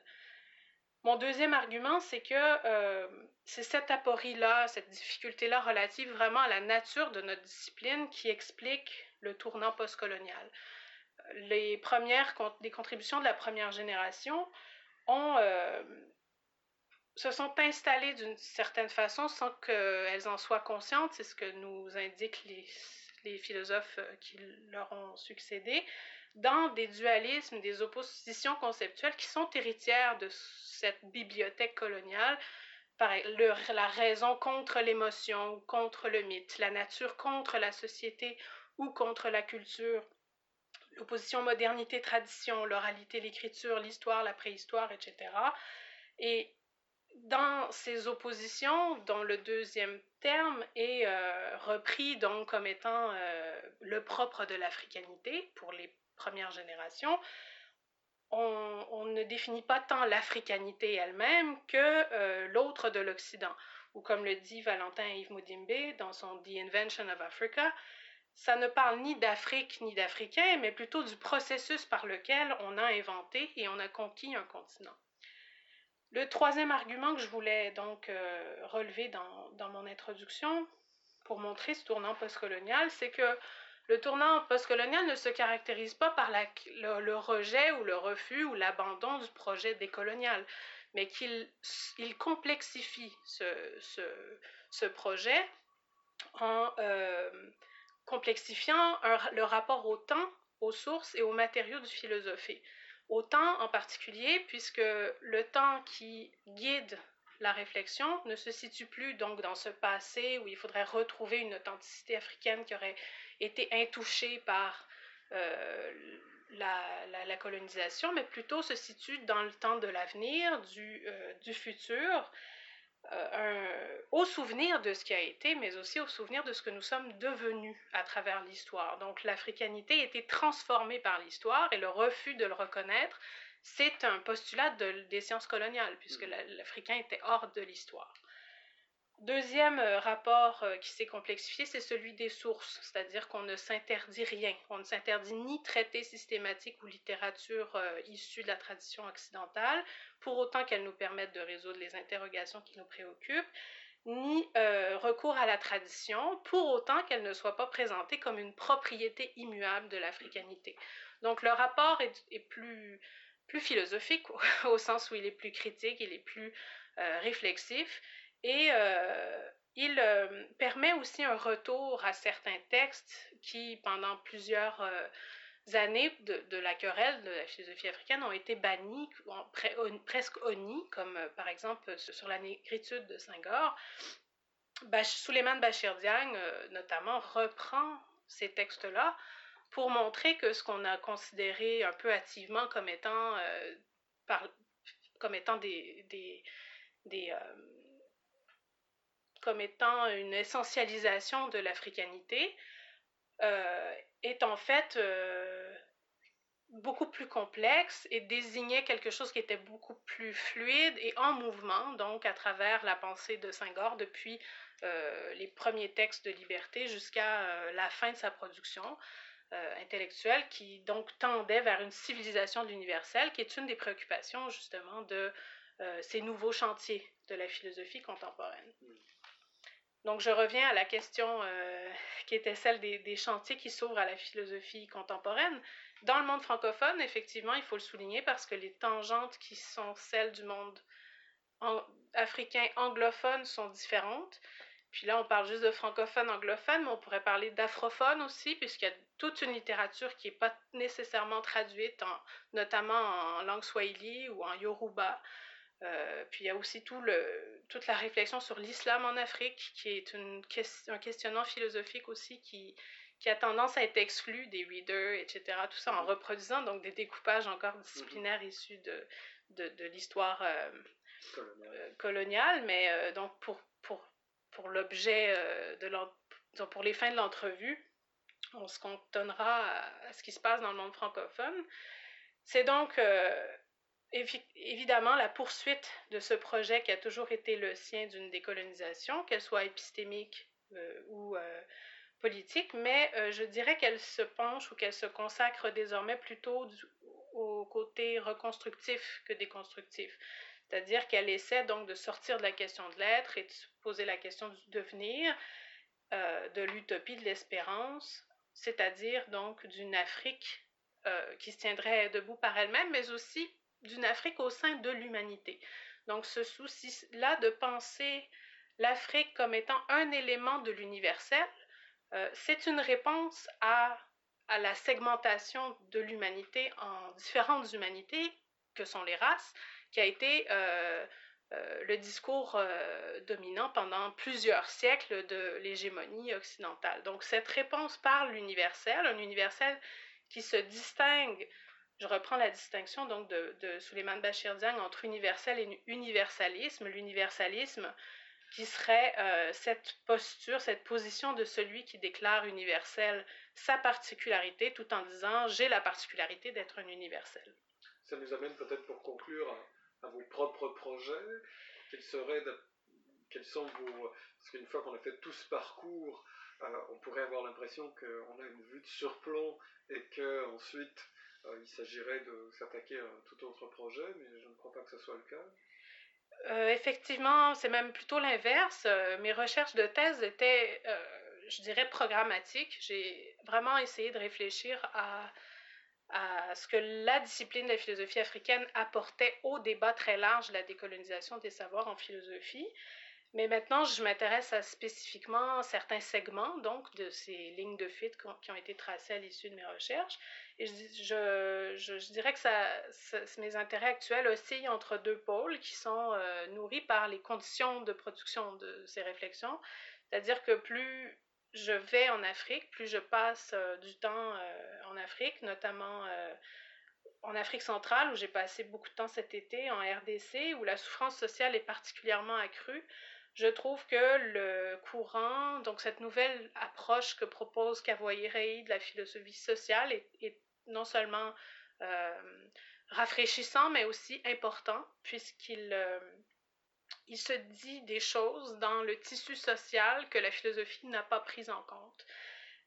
Mon 1.06 1.18
deuxième 1.18 1.54
argument, 1.54 2.00
c'est 2.00 2.22
que 2.22 2.34
euh, 2.34 3.08
c'est 3.44 3.62
cette 3.62 3.92
aporie-là, 3.92 4.68
cette 4.68 4.90
difficulté-là 4.90 5.62
relative 5.62 6.12
vraiment 6.12 6.40
à 6.40 6.48
la 6.48 6.62
nature 6.62 7.12
de 7.12 7.22
notre 7.22 7.44
discipline 7.44 8.10
qui 8.10 8.28
explique 8.28 8.92
le 9.20 9.36
tournant 9.36 9.72
postcolonial. 9.72 10.52
Les 11.36 11.78
premières, 11.78 12.34
contributions 12.34 13.20
de 13.20 13.24
la 13.24 13.36
première 13.36 13.72
génération 13.72 14.48
ont, 15.06 15.36
euh, 15.38 15.84
se 17.16 17.32
sont 17.32 17.54
installées 17.58 18.14
d'une 18.14 18.38
certaine 18.38 18.90
façon 18.90 19.28
sans 19.28 19.52
qu'elles 19.66 20.28
en 20.28 20.38
soient 20.38 20.60
conscientes, 20.60 21.14
c'est 21.14 21.24
ce 21.24 21.36
que 21.36 21.50
nous 21.54 21.98
indiquent 21.98 22.44
les, 22.46 22.66
les, 23.24 23.38
philosophes 23.38 23.98
euh, 24.00 24.16
qui 24.20 24.38
leur 24.70 24.92
ont 24.92 25.16
succédé, 25.16 25.84
dans 26.36 26.70
des 26.74 26.88
dualismes, 26.88 27.62
des 27.62 27.82
oppositions 27.82 28.56
conceptuelles 28.56 29.16
qui 29.16 29.28
sont 29.28 29.50
héritières 29.52 30.18
de 30.18 30.28
cette 30.30 31.00
bibliothèque 31.06 31.76
coloniale, 31.76 32.38
pareil, 32.98 33.24
le, 33.38 33.54
la 33.74 33.88
raison 33.88 34.36
contre 34.36 34.82
l'émotion, 34.82 35.62
contre 35.62 36.10
le 36.10 36.22
mythe, 36.24 36.58
la 36.58 36.72
nature 36.72 37.16
contre 37.16 37.58
la 37.58 37.72
société 37.72 38.38
ou 38.78 38.90
contre 38.90 39.30
la 39.30 39.42
culture, 39.42 40.04
l'opposition 40.98 41.42
modernité-tradition, 41.44 42.66
l'oralité, 42.66 43.22
l'écriture, 43.22 43.80
l'histoire, 43.80 44.24
la 44.24 44.34
préhistoire, 44.34 44.92
etc. 44.92 45.16
Et 46.20 46.54
dans 47.26 47.72
ces 47.72 48.08
oppositions, 48.08 48.98
dont 49.06 49.24
le 49.24 49.38
deuxième 49.40 50.00
terme 50.22 50.64
est 50.76 51.06
euh, 51.06 51.58
repris 51.58 52.18
donc 52.18 52.50
comme 52.50 52.68
étant 52.68 53.12
euh, 53.12 53.62
le 53.82 54.04
propre 54.04 54.46
de 54.46 54.56
l'africanité 54.56 55.52
pour 55.56 55.72
les 55.72 55.92
premières 56.16 56.52
générations, 56.52 57.20
on, 58.32 59.06
ne 59.06 59.24
définit 59.24 59.62
pas 59.62 59.80
tant 59.80 60.04
l'africanité 60.06 60.96
elle-même 60.96 61.58
que 61.68 61.78
euh, 61.78 62.48
l'autre 62.50 62.90
de 62.90 63.00
l'Occident. 63.00 63.56
Ou 63.94 64.02
comme 64.02 64.26
le 64.26 64.36
dit 64.36 64.62
Valentin 64.62 65.08
Yves 65.08 65.32
Moudimbe 65.32 65.96
dans 65.98 66.12
son 66.12 66.40
The 66.40 66.58
Invention 66.58 67.08
of 67.08 67.22
Africa, 67.22 67.74
ça 68.34 68.58
ne 68.58 68.68
parle 68.68 69.00
ni 69.00 69.16
d'Afrique 69.16 69.80
ni 69.82 69.94
d'Africain, 69.94 70.58
mais 70.58 70.72
plutôt 70.72 71.04
du 71.04 71.16
processus 71.16 71.86
par 71.86 72.06
lequel 72.06 72.56
on 72.62 72.78
a 72.78 72.88
inventé 72.94 73.52
et 73.56 73.70
on 73.70 73.80
a 73.80 73.88
conquis 73.88 74.36
un 74.36 74.44
continent. 74.44 74.96
Le 76.16 76.30
troisième 76.30 76.72
argument 76.72 77.14
que 77.14 77.20
je 77.20 77.28
voulais 77.28 77.72
donc 77.72 78.08
euh, 78.08 78.56
relever 78.68 79.10
dans, 79.10 79.70
mon 79.70 79.86
introduction 79.86 80.66
pour 81.26 81.40
montrer 81.40 81.74
ce 81.74 81.84
tournant 81.84 82.16
postcolonial, 82.16 82.90
c'est 82.90 83.12
que 83.12 83.38
le 83.90 84.00
tournant 84.00 84.40
postcolonial 84.48 85.06
ne 85.08 85.16
se 85.16 85.28
caractérise 85.28 85.94
pas 85.94 86.12
par 86.12 86.32
le, 86.32 87.16
rejet 87.18 87.70
ou 87.74 87.84
le 87.84 87.98
refus 87.98 88.46
ou 88.46 88.54
l'abandon 88.54 89.18
du 89.18 89.30
projet 89.32 89.76
décolonial, 89.76 90.46
mais 90.94 91.08
qu'il 91.10 91.50
il 91.98 92.18
complexifie 92.18 93.14
ce, 93.26 94.86
projet 94.94 95.50
en 96.40 96.72
euh, 96.80 97.30
complexifiant 98.06 98.98
le 99.34 99.44
rapport 99.44 99.86
au 99.86 99.98
temps, 99.98 100.32
aux 100.62 100.72
sources 100.72 101.14
et 101.16 101.24
aux 101.24 101.34
matériaux 101.34 101.82
du 101.82 101.92
philosophie 101.92 102.62
au 103.10 103.22
temps 103.22 103.62
en 103.62 103.68
particulier, 103.68 104.40
puisque 104.48 104.82
le 105.22 105.44
temps 105.52 105.82
qui 105.84 106.32
guide 106.50 106.98
la 107.40 107.52
réflexion 107.52 108.08
ne 108.26 108.36
se 108.36 108.52
situe 108.52 108.86
plus 108.86 109.14
donc 109.16 109.42
dans 109.42 109.56
ce 109.56 109.70
passé 109.70 110.40
où 110.40 110.48
il 110.48 110.56
faudrait 110.56 110.84
retrouver 110.84 111.38
une 111.38 111.54
authenticité 111.54 112.16
africaine 112.16 112.64
qui 112.66 112.74
aurait 112.76 112.96
été 113.42 113.68
intouchée 113.72 114.40
par 114.46 114.88
euh, 115.34 115.92
la, 116.52 117.38
colonisation, 117.38 118.12
mais 118.14 118.24
plutôt 118.24 118.62
se 118.62 118.76
situe 118.76 119.18
dans 119.20 119.44
le 119.44 119.52
temps 119.52 119.78
de 119.78 119.88
l'avenir, 119.88 120.62
du, 120.62 121.04
euh, 121.06 121.34
du 121.44 121.54
futur, 121.54 122.32
euh, 123.12 123.28
un, 123.34 124.08
au 124.12 124.26
souvenir 124.26 124.82
de 124.82 124.94
ce 124.94 125.06
qui 125.06 125.14
a 125.14 125.20
été, 125.20 125.56
mais 125.56 125.76
aussi 125.78 126.00
au 126.00 126.08
souvenir 126.08 126.44
de 126.44 126.54
ce 126.54 126.62
que 126.62 126.70
nous 126.70 126.82
sommes 126.82 127.12
devenus 127.20 127.76
à 127.94 128.04
travers 128.04 128.44
l'histoire. 128.46 128.98
Donc 129.00 129.24
l'africanité 129.24 130.02
a 130.02 130.04
été 130.06 130.26
transformée 130.26 131.00
par 131.00 131.20
l'histoire 131.20 131.68
et 131.72 131.78
le 131.78 131.90
refus 131.90 132.36
de 132.36 132.46
le 132.46 132.54
reconnaître, 132.54 133.20
c'est 133.62 134.04
un 134.04 134.20
postulat 134.20 134.70
de, 134.72 135.06
des 135.10 135.22
sciences 135.22 135.48
coloniales, 135.48 135.98
puisque 136.00 136.26
l'Africain 136.58 136.96
était 136.96 137.20
hors 137.24 137.52
de 137.54 137.62
l'histoire. 137.62 138.14
Deuxième 139.20 139.80
euh, 139.80 140.00
rapport 140.00 140.62
euh, 140.64 140.76
qui 140.78 140.90
s'est 140.90 141.06
complexifié, 141.06 141.66
c'est 141.66 141.80
celui 141.80 142.14
des 142.14 142.28
sources, 142.28 142.80
c'est-à-dire 142.82 143.28
qu'on 143.30 143.44
ne 143.44 143.56
s'interdit 143.56 144.26
rien. 144.26 144.54
On 144.70 144.78
ne 144.78 144.84
s'interdit 144.84 145.34
ni 145.34 145.64
traité 145.64 146.04
systématique 146.04 146.84
ou 146.84 146.88
littérature 146.88 147.74
euh, 147.76 148.02
issue 148.08 148.44
de 148.44 148.48
la 148.48 148.58
tradition 148.58 149.06
occidentale, 149.06 149.84
pour 150.20 150.38
autant 150.38 150.66
qu'elle 150.66 150.84
nous 150.84 150.92
permette 150.92 151.34
de 151.34 151.40
résoudre 151.40 151.80
les 151.80 151.96
interrogations 151.96 152.62
qui 152.62 152.78
nous 152.78 152.86
préoccupent, 152.86 153.46
ni 154.06 154.48
recours 155.02 155.36
à 155.36 155.48
la 155.48 155.58
tradition, 155.58 156.38
pour 156.44 156.68
autant 156.70 157.02
qu'elle 157.04 157.24
ne 157.24 157.34
soit 157.34 157.58
pas 157.58 157.66
présentée 157.66 158.20
comme 158.20 158.38
une 158.38 158.54
propriété 158.54 159.34
immuable 159.36 159.90
de 159.90 159.98
l'africanité. 159.98 160.76
Donc 161.24 161.42
le 161.42 161.50
rapport 161.50 162.00
est, 162.02 162.40
plus, 162.40 163.00
philosophique, 163.48 164.28
au, 164.66 164.78
sens 164.78 165.10
où 165.10 165.16
il 165.16 165.26
est 165.26 165.32
plus 165.32 165.52
critique, 165.52 165.98
il 166.02 166.14
est 166.14 166.20
plus 166.20 166.54
réflexif, 167.24 168.00
et 168.46 168.70
euh, 168.72 169.50
il 169.76 170.00
euh, 170.00 170.46
permet 170.60 170.94
aussi 170.94 171.24
un 171.24 171.36
retour 171.36 172.06
à 172.06 172.14
certains 172.14 172.60
textes 172.70 173.34
qui, 173.42 173.78
pendant 173.84 174.18
plusieurs 174.18 174.80
euh, 174.82 175.08
années 175.74 176.16
de, 176.20 176.58
la 176.58 176.76
querelle 176.76 177.24
de 177.24 177.32
la 177.32 177.46
philosophie 177.48 177.88
africaine 177.88 178.22
ont 178.22 178.32
été 178.32 178.54
bannies, 178.54 179.10
presque 180.06 180.38
honnies, 180.46 180.88
comme 180.92 181.18
par 181.36 181.48
exemple 181.48 181.98
sur 181.98 182.28
la 182.28 182.38
négritude 182.38 183.08
de 183.08 183.18
Senghor. 183.18 183.76
Suleiman 185.04 185.60
Bachir 185.60 185.98
Diagne, 185.98 186.38
notamment, 186.70 187.20
reprend 187.34 187.98
ces 188.28 188.52
textes-là 188.52 189.18
pour 189.72 189.90
montrer 189.90 190.38
que 190.38 190.54
ce 190.54 190.62
qu'on 190.62 190.86
a 190.86 190.98
considéré 190.98 191.84
un 191.84 191.94
peu 191.94 192.14
hâtivement 192.14 192.68
comme 192.68 192.90
étant, 192.90 193.36
comme 195.18 195.34
étant 195.34 195.58
des 195.58 196.44
comme 199.46 199.62
étant 199.62 200.08
une 200.08 200.34
essentialisation 200.34 201.48
de 201.50 201.60
l'africanité, 201.60 202.58
euh, 203.44 203.96
est 204.24 204.42
en 204.42 204.58
fait 204.58 204.98
euh, 204.98 205.78
beaucoup 206.70 207.06
plus 207.06 207.28
complexe 207.28 208.08
et 208.10 208.22
désignait 208.22 208.84
quelque 208.84 209.12
chose 209.12 209.32
qui 209.32 209.38
était 209.38 209.58
beaucoup 209.58 209.94
plus 210.08 210.34
fluide 210.34 210.96
et 210.98 211.14
en 211.18 211.34
mouvement, 211.34 211.94
donc 211.94 212.26
à 212.26 212.34
travers 212.34 212.84
la 212.84 212.96
pensée 212.96 213.38
de 213.38 213.52
Senghor 213.52 213.98
depuis 213.98 214.40
euh, 214.84 215.34
les 215.36 215.48
premiers 215.48 215.94
textes 215.94 216.26
de 216.26 216.32
liberté 216.32 216.88
jusqu'à 216.88 217.72
la 217.74 217.90
fin 217.92 218.12
de 218.12 218.18
sa 218.18 218.32
production 218.32 218.98
intellectuelle, 219.84 220.44
qui 220.50 220.80
donc 220.82 221.08
tendait 221.20 221.62
vers 221.62 221.80
une 221.80 221.92
civilisation 221.92 222.64
de 222.64 222.70
l'universel, 222.70 223.32
qui 223.32 223.42
est 223.42 223.58
une 223.58 223.68
des 223.68 223.76
préoccupations 223.76 224.50
justement 224.50 225.04
de 225.04 225.32
ces 226.02 226.22
nouveaux 226.22 226.52
chantiers 226.52 227.10
de 227.28 227.36
la 227.36 227.48
philosophie 227.48 228.02
contemporaine. 228.02 228.74
Donc, 230.06 230.22
je 230.22 230.30
reviens 230.30 230.68
à 230.70 230.74
la 230.74 230.86
question 230.86 231.28
euh, 231.42 231.90
qui 232.28 232.36
était 232.36 232.56
celle 232.56 232.80
des, 232.80 233.16
chantiers 233.16 233.58
qui 233.58 233.72
s'ouvrent 233.72 233.98
à 233.98 234.06
la 234.06 234.16
philosophie 234.16 234.88
contemporaine. 234.88 235.62
Dans 236.04 236.20
le 236.20 236.26
monde 236.26 236.44
francophone, 236.44 237.02
effectivement, 237.02 237.56
il 237.56 237.64
faut 237.64 237.76
le 237.76 237.82
souligner 237.82 238.22
parce 238.22 238.46
que 238.46 238.54
les 238.54 238.72
tangentes 238.74 239.38
qui 239.40 239.56
sont 239.56 239.96
celles 239.96 240.32
du 240.32 240.44
monde 240.44 240.80
africain 242.14 242.68
anglophone 242.76 243.46
sont 243.46 243.70
différentes. 243.70 244.40
Puis 244.92 245.08
là, 245.08 245.20
on 245.20 245.26
parle 245.26 245.48
juste 245.48 245.64
de 245.64 245.72
francophone, 245.72 246.30
anglophone, 246.30 246.84
mais 246.84 246.92
on 246.92 246.98
pourrait 246.98 247.24
parler 247.24 247.50
d'afrophone 247.52 248.22
aussi, 248.22 248.56
puisqu'il 248.56 248.86
y 248.86 248.92
a 248.92 248.96
toute 249.18 249.42
une 249.42 249.54
littérature 249.54 250.16
qui 250.18 250.28
n'est 250.28 250.36
pas 250.36 250.56
nécessairement 250.74 251.42
traduite, 251.42 252.04
notamment 252.54 252.94
en 252.94 253.42
langue 253.42 253.64
swahili 253.64 254.30
ou 254.30 254.44
en 254.44 254.54
yoruba. 254.54 255.20
Euh, 255.84 256.26
puis 256.32 256.46
il 256.46 256.48
y 256.48 256.50
a 256.50 256.56
aussi 256.56 256.84
tout 256.84 257.02
le, 257.02 257.64
toute 257.68 257.86
la 257.88 257.96
réflexion 257.96 258.40
sur 258.40 258.58
l'islam 258.60 259.04
en 259.06 259.18
Afrique, 259.18 259.74
qui 259.76 259.90
est 259.90 260.14
une, 260.14 260.42
un 260.88 260.98
questionnement 260.98 261.44
philosophique 261.44 262.08
aussi 262.08 262.40
qui, 262.42 262.76
qui 263.20 263.30
a 263.30 263.36
tendance 263.36 263.78
à 263.78 263.84
être 263.84 263.98
exclu 263.98 264.48
des 264.48 264.66
readers, 264.66 265.20
etc. 265.20 265.44
Tout 265.70 265.78
ça 265.78 265.94
en 265.94 266.04
mm-hmm. 266.04 266.08
reproduisant 266.08 266.62
donc 266.62 266.82
des 266.82 266.92
découpages 266.92 267.48
encore 267.48 267.78
disciplinaires 267.80 268.42
mm-hmm. 268.42 268.48
issus 268.48 268.78
de, 268.78 269.08
de, 269.52 269.68
de 269.70 269.86
l'histoire 269.86 270.42
euh, 270.42 270.72
euh, 271.38 271.90
coloniale. 271.98 272.64
Mais 272.64 273.12
donc 273.14 273.38
pour, 273.40 273.62
pour, 273.82 274.08
pour 274.52 274.70
l'objet 274.70 275.36
de 275.82 275.92
pour 276.72 276.84
les 276.84 276.94
fins 276.94 277.12
de 277.12 277.18
l'entrevue, 277.18 277.86
on 278.54 278.68
se 278.70 278.80
contonnera 278.80 279.66
à, 279.66 280.08
à, 280.08 280.14
ce 280.14 280.24
qui 280.24 280.32
se 280.32 280.40
passe 280.40 280.62
dans 280.62 280.72
le 280.72 280.78
monde 280.78 280.96
francophone. 280.96 281.66
C'est 282.46 282.64
donc 282.64 282.98
évidemment 284.56 285.16
la 285.16 285.30
poursuite 285.30 285.92
de 286.12 286.20
ce 286.20 286.34
projet 286.34 286.82
qui 286.84 286.92
a 286.92 286.98
toujours 286.98 287.32
été 287.32 287.56
le 287.58 287.76
sien 287.76 288.08
d'une 288.08 288.30
décolonisation, 288.30 289.24
qu'elle 289.26 289.42
soit 289.42 289.66
épistémique 289.66 290.48
euh, 290.74 291.02
ou 291.10 291.36
euh, 291.36 291.62
politique, 292.22 292.74
mais 292.74 293.12
euh, 293.16 293.32
je 293.32 293.44
dirais 293.44 293.78
qu'elle 293.78 294.00
se 294.00 294.22
penche 294.22 294.72
ou 294.72 294.76
qu'elle 294.76 294.94
se 294.94 295.06
consacre 295.06 295.70
désormais 295.72 296.18
plutôt 296.18 296.70
au 297.34 297.66
côté 297.66 298.20
reconstructif 298.20 299.22
que 299.26 299.34
déconstructif. 299.34 300.18
C'est-à-dire 300.70 301.08
qu'elle 301.08 301.30
essaie 301.30 301.66
donc 301.66 301.88
de 301.88 301.94
sortir 301.94 302.38
de 302.38 302.44
la 302.44 302.52
question 302.52 302.88
de 302.90 302.96
l'être 302.96 303.38
et 303.38 303.44
de 303.44 303.52
se 303.52 303.68
poser 303.84 304.06
la 304.06 304.18
question 304.18 304.50
du 304.50 304.70
devenir, 304.70 305.36
de 306.12 306.62
l'utopie, 306.64 307.18
de 307.18 307.24
l'espérance, 307.24 308.26
c'est-à-dire 308.54 309.28
donc 309.30 309.64
d'une 309.68 309.94
Afrique 309.94 310.66
qui 311.38 311.52
se 311.52 311.58
tiendrait 311.60 312.10
debout 312.10 312.38
par 312.38 312.58
elle-même, 312.58 312.90
mais 312.90 313.12
aussi 313.12 313.54
d'une 313.86 314.06
Afrique 314.06 314.40
au 314.40 314.50
sein 314.50 314.76
de 314.76 314.90
l'humanité. 314.90 315.60
Donc 316.08 316.26
ce 316.26 316.44
souci-là 316.44 317.36
de 317.38 317.50
penser 317.50 318.30
l'Afrique 318.78 319.34
comme 319.36 319.54
étant 319.54 319.80
un 319.90 320.12
élément 320.12 320.60
de 320.60 320.72
l'universel, 320.72 321.48
euh, 322.14 322.30
c'est 322.34 322.68
une 322.68 322.80
réponse 322.80 323.48
à, 323.62 323.98
la 324.60 324.76
segmentation 324.76 325.76
de 325.90 326.00
l'humanité 326.00 326.72
en 326.78 327.12
différentes 327.18 327.74
humanités, 327.74 328.32
que 328.76 328.86
sont 328.86 329.04
les 329.04 329.16
races, 329.16 329.54
qui 329.92 330.00
a 330.00 330.06
été 330.06 330.46
euh, 330.52 331.06
euh, 331.54 331.84
le 331.86 331.98
discours 331.98 332.62
dominant 333.26 333.70
pendant 333.70 334.12
plusieurs 334.12 334.70
siècles 334.70 335.26
de 335.28 335.60
l'hégémonie 335.64 336.34
occidentale. 336.34 337.02
Donc 337.04 337.24
cette 337.24 337.48
réponse 337.48 337.98
par 337.98 338.28
l'universel, 338.28 339.08
un 339.08 339.18
universel 339.18 339.80
qui 340.30 340.42
se 340.42 340.58
distingue 340.58 341.48
je 342.00 342.08
reprends 342.08 342.38
la 342.38 342.50
distinction 342.50 343.06
donc 343.06 343.30
de, 343.30 343.56
de 343.62 344.20
Bachir 344.22 344.56
Diagne 344.56 344.80
entre 344.80 345.06
universel 345.06 345.60
et 345.60 345.82
universalisme. 345.88 346.88
L'universalisme 346.88 347.92
qui 348.52 348.66
serait 348.66 349.14
euh, 349.18 349.54
cette 349.54 349.98
posture, 350.06 350.62
cette 350.62 350.84
position 350.84 351.34
de 351.34 351.44
celui 351.44 351.84
qui 351.86 351.98
déclare 351.98 352.46
universel 352.46 353.26
sa 353.54 353.78
particularité 353.78 354.74
tout 354.74 354.94
en 354.94 355.06
disant 355.06 355.48
j'ai 355.48 355.68
la 355.70 355.82
particularité 355.82 356.52
d'être 356.52 356.80
un 356.80 356.88
universel. 356.88 357.56
Ça 358.06 358.18
nous 358.18 358.34
amène 358.34 358.56
peut-être 358.56 358.86
pour 358.86 359.02
conclure 359.02 359.58
à, 360.04 360.08
vos 360.08 360.22
propres 360.30 360.68
projets. 360.70 361.14
Quels 361.92 362.04
seraient, 362.04 362.44
quels 363.30 363.46
sont 363.46 363.66
vos... 363.66 364.10
Parce 364.40 364.52
qu'une 364.52 364.68
fois 364.68 364.84
qu'on 364.84 364.94
a 364.94 365.00
fait 365.00 365.18
tout 365.22 365.32
ce 365.32 365.48
parcours, 365.50 366.24
euh, 366.62 366.78
on 366.92 366.98
pourrait 367.00 367.24
avoir 367.24 367.44
l'impression 367.44 367.90
qu'on 368.00 368.42
a 368.42 368.46
une 368.46 368.62
vue 368.72 368.82
de 368.82 368.86
surplomb 368.86 369.58
et 369.90 370.02
que 370.16 370.46
ensuite 370.54 371.08
il 371.60 371.68
s'agirait 371.68 372.20
de 372.22 372.50
s'attaquer 372.52 373.00
à 373.00 373.10
tout 373.28 373.46
autre 373.46 373.68
projet, 373.68 374.06
mais 374.18 374.40
je 374.40 374.48
ne 374.48 374.54
crois 374.56 374.72
pas 374.74 374.82
que 374.82 374.92
ce 374.92 374.98
soit 374.98 375.16
le 375.16 375.38
cas. 375.38 375.44
Euh, 376.52 376.70
effectivement, 376.70 377.56
c'est 377.56 377.70
même 377.70 377.92
plutôt 377.92 378.20
l'inverse. 378.20 378.84
Euh, 378.86 379.18
mes 379.20 379.34
recherches 379.34 379.76
de 379.76 379.88
thèse 379.88 380.22
étaient, 380.24 380.82
je 381.48 381.62
dirais, 381.62 381.90
programmatiques. 381.90 382.78
J'ai 382.82 383.36
vraiment 383.46 383.78
essayé 383.78 384.12
de 384.12 384.18
réfléchir 384.18 384.80
à 384.94 385.32
ce 386.54 386.68
que 386.68 386.78
la 387.06 387.20
discipline 387.22 387.66
de 387.66 387.72
la 387.72 387.78
philosophie 387.78 388.20
africaine 388.20 388.66
apportait 388.74 389.34
au 389.44 389.60
débat 389.60 389.94
très 389.94 390.18
large 390.18 390.50
de 390.50 390.54
la 390.54 390.64
décolonisation 390.64 391.38
des 391.40 391.50
savoirs 391.50 391.88
en 391.88 391.96
philosophie. 391.96 392.68
Mais 393.36 393.50
maintenant, 393.50 393.84
je 393.84 394.02
m'intéresse 394.02 394.54
à 394.54 394.62
spécifiquement 394.62 395.62
certains 395.62 396.00
segments 396.00 396.58
donc 396.60 396.96
de 396.96 397.10
ces 397.10 397.52
lignes 397.58 397.76
de 397.76 397.90
fuite 397.90 398.16
qui 398.42 398.50
ont 398.50 398.56
été 398.56 398.78
tracées 398.78 399.16
à 399.16 399.18
l'issue 399.18 399.50
de 399.50 399.56
mes 399.56 399.66
recherches. 399.66 400.18
Et 400.58 400.68
je, 400.68 401.76
je, 401.76 402.14
dirais 402.14 402.32
que 402.32 402.40
ça, 402.40 402.56
mes 403.40 403.58
intérêts 403.58 403.90
actuels 403.90 404.26
oscillent 404.30 404.70
entre 404.70 404.98
deux 405.00 405.18
pôles 405.18 405.60
qui 405.60 405.76
sont 405.76 406.14
euh, 406.14 406.48
nourris 406.48 406.80
par 406.80 407.10
les 407.10 407.20
conditions 407.20 407.82
de 407.82 407.92
production 407.92 408.54
de 408.56 408.84
ces 408.86 409.02
réflexions. 409.02 409.60
C'est-à-dire 410.10 410.42
que 410.44 410.54
plus 410.54 411.20
je 411.52 411.74
vais 411.74 412.10
en 412.12 412.24
Afrique, 412.24 412.72
plus 412.72 412.88
je 412.88 413.00
passe 413.00 413.52
euh, 413.54 413.76
du 413.78 413.98
temps 413.98 414.34
euh, 414.34 414.84
en 414.86 414.96
Afrique, 414.96 415.42
notamment 415.42 416.06
en 417.22 417.36
Afrique 417.36 417.64
centrale, 417.64 418.14
où 418.14 418.16
j'ai 418.16 418.30
passé 418.30 418.64
beaucoup 418.64 418.88
de 418.88 418.96
temps 418.96 419.10
cet 419.10 419.34
été, 419.34 419.70
en 419.72 419.80
RDC, 419.80 420.56
où 420.58 420.64
la 420.64 420.78
souffrance 420.78 421.18
sociale 421.18 421.54
est 421.54 421.60
particulièrement 421.60 422.38
accrue 422.38 422.86
je 423.36 423.48
trouve 423.48 423.86
que 423.88 424.18
le 424.18 424.80
courant, 424.90 425.60
donc 425.60 425.82
cette 425.82 426.00
nouvelle 426.00 426.50
approche 426.56 427.16
que 427.18 427.26
propose 427.26 427.82
Cavoyer 427.82 428.64
de 428.64 428.70
la 428.70 428.80
philosophie 428.80 429.34
sociale 429.34 429.92
est, 429.92 430.38
non 430.68 430.86
seulement 430.86 431.34
euh, 431.82 432.46
rafraîchissant, 432.90 433.70
mais 433.70 433.84
aussi 433.84 434.22
important, 434.26 434.84
puisqu'il 435.04 435.70
euh, 435.74 436.00
il 437.08 437.18
se 437.18 437.34
dit 437.34 437.82
des 437.82 438.00
choses 438.00 438.58
dans 438.60 438.82
le 438.84 438.98
tissu 439.02 439.36
social 439.36 440.08
que 440.10 440.18
la 440.18 440.32
philosophie 440.32 440.88
n'a 440.88 441.04
pas 441.04 441.20
pris 441.20 441.50
en 441.50 441.62
compte. 441.64 442.06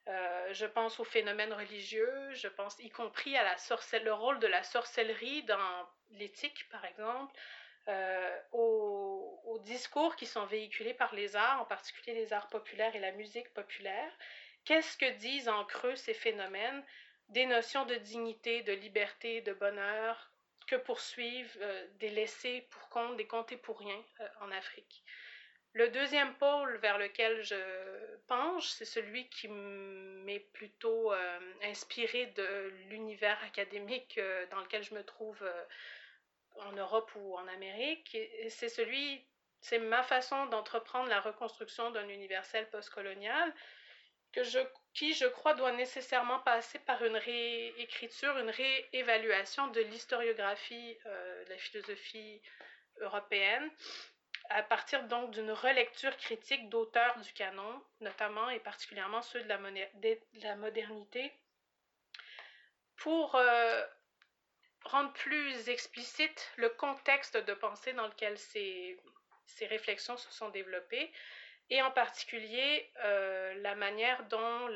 Euh, 0.09 0.55
je 0.55 0.67
pense 0.67 1.01
aux 1.01 1.05
phénomènes 1.05 1.53
religieux, 1.53 2.33
je 2.35 2.49
pense 2.49 2.79
y 2.79 2.91
compris 2.91 3.37
à 3.37 3.43
la 3.43 3.57
le 4.05 4.13
rôle 4.13 4.39
de 4.39 4.47
la 4.47 4.63
sorcellerie 4.63 5.45
dans 5.45 5.89
l'éthique, 6.11 6.69
par 6.71 6.85
exemple, 6.85 7.35
euh, 7.89 8.39
aux, 8.53 9.59
discours 9.65 10.17
qui 10.17 10.25
sont 10.25 10.47
véhiculés 10.47 10.95
par 10.95 11.15
les 11.15 11.37
arts, 11.37 11.61
en 11.61 11.65
particulier 11.65 12.15
les 12.15 12.33
arts 12.33 12.49
populaires 12.49 12.95
et 12.95 13.01
la 13.01 13.13
musique 13.13 13.53
populaire. 13.53 14.11
Qu'est-ce 14.65 14.97
que 14.97 15.11
disent 15.19 15.49
en 15.49 15.65
creux 15.65 15.97
ces 15.97 16.15
phénomènes? 16.15 16.83
Des 17.29 17.45
notions 17.45 17.85
de 17.85 17.97
dignité, 17.97 18.63
de 18.63 18.73
liberté, 18.73 19.41
de 19.43 19.53
bonheur 19.53 20.31
que 20.67 20.77
poursuivent 20.77 21.59
euh, 21.61 21.87
des 21.99 22.09
laissés 22.09 22.67
pour 22.71 22.89
compte, 22.89 23.17
des 23.17 23.27
comptés 23.27 23.57
pour 23.57 23.81
rien 23.81 24.03
euh, 24.21 24.29
en 24.41 24.51
Afrique. 24.53 25.03
Le 25.75 25.89
deuxième 25.89 26.35
pôle 26.37 26.77
vers 26.79 26.97
lequel 26.97 27.43
je 27.43 27.57
penche, 28.27 28.69
c'est 28.69 28.87
celui 28.87 29.29
qui 29.29 29.49
m'est 29.49 30.47
plutôt 30.53 31.13
inspiré 31.63 32.27
de 32.37 32.73
l'univers 32.89 33.39
académique 33.45 34.19
dans 34.51 34.61
lequel 34.61 34.83
je 34.83 34.95
me 34.95 35.05
trouve 35.05 35.45
en 36.61 36.73
Europe 36.73 37.11
ou 37.17 37.37
en 37.37 37.47
Amérique. 37.49 38.17
C'est 38.49 38.69
celui, 38.69 39.25
c'est 39.61 39.79
ma 39.79 40.03
façon 40.03 40.47
d'entreprendre 40.47 41.09
la 41.09 41.21
reconstruction 41.21 41.91
d'un 41.91 42.09
universel 42.09 42.69
postcolonial 42.71 43.55
que 44.33 44.41
qui, 44.93 45.15
je 45.15 45.27
crois, 45.27 45.55
doit 45.55 45.73
nécessairement 45.73 46.41
passer 46.41 46.79
par 46.81 47.03
une 47.05 47.17
réécriture, 47.17 48.37
une 48.39 48.51
réévaluation 48.51 49.69
de 49.69 49.81
l'historiographie 49.81 50.99
de 51.05 51.49
la 51.49 51.57
philosophie 51.57 52.43
européenne 53.01 53.71
à 54.51 54.63
partir 54.63 55.05
donc 55.05 55.31
d'une 55.33 55.51
relecture 55.51 56.17
critique 56.17 56.69
d'auteurs 56.69 57.19
du 57.21 57.33
canon, 57.33 57.83
notamment 58.01 58.49
et 58.51 58.61
particulièrement 58.61 59.23
ceux 59.23 59.43
de 59.43 59.49
la, 59.49 59.59
de 59.59 60.19
la 60.43 60.57
modernité, 60.57 61.33
pour 62.97 63.35
euh, 63.35 63.85
rendre 64.89 65.13
plus 65.13 65.69
explicite 65.69 66.53
le 66.57 66.69
contexte 66.71 67.37
de 67.37 67.55
pensée 67.55 67.93
dans 67.93 68.07
lequel 68.07 68.39
ces, 68.39 68.99
ces 69.47 69.67
réflexions 69.67 70.17
se 70.17 70.31
sont 70.33 70.49
développées, 70.51 71.11
et 71.71 71.83
en 71.83 71.91
particulier 71.91 72.91
euh, 73.05 73.55
la 73.61 73.75
manière 73.75 74.25
dont 74.29 74.69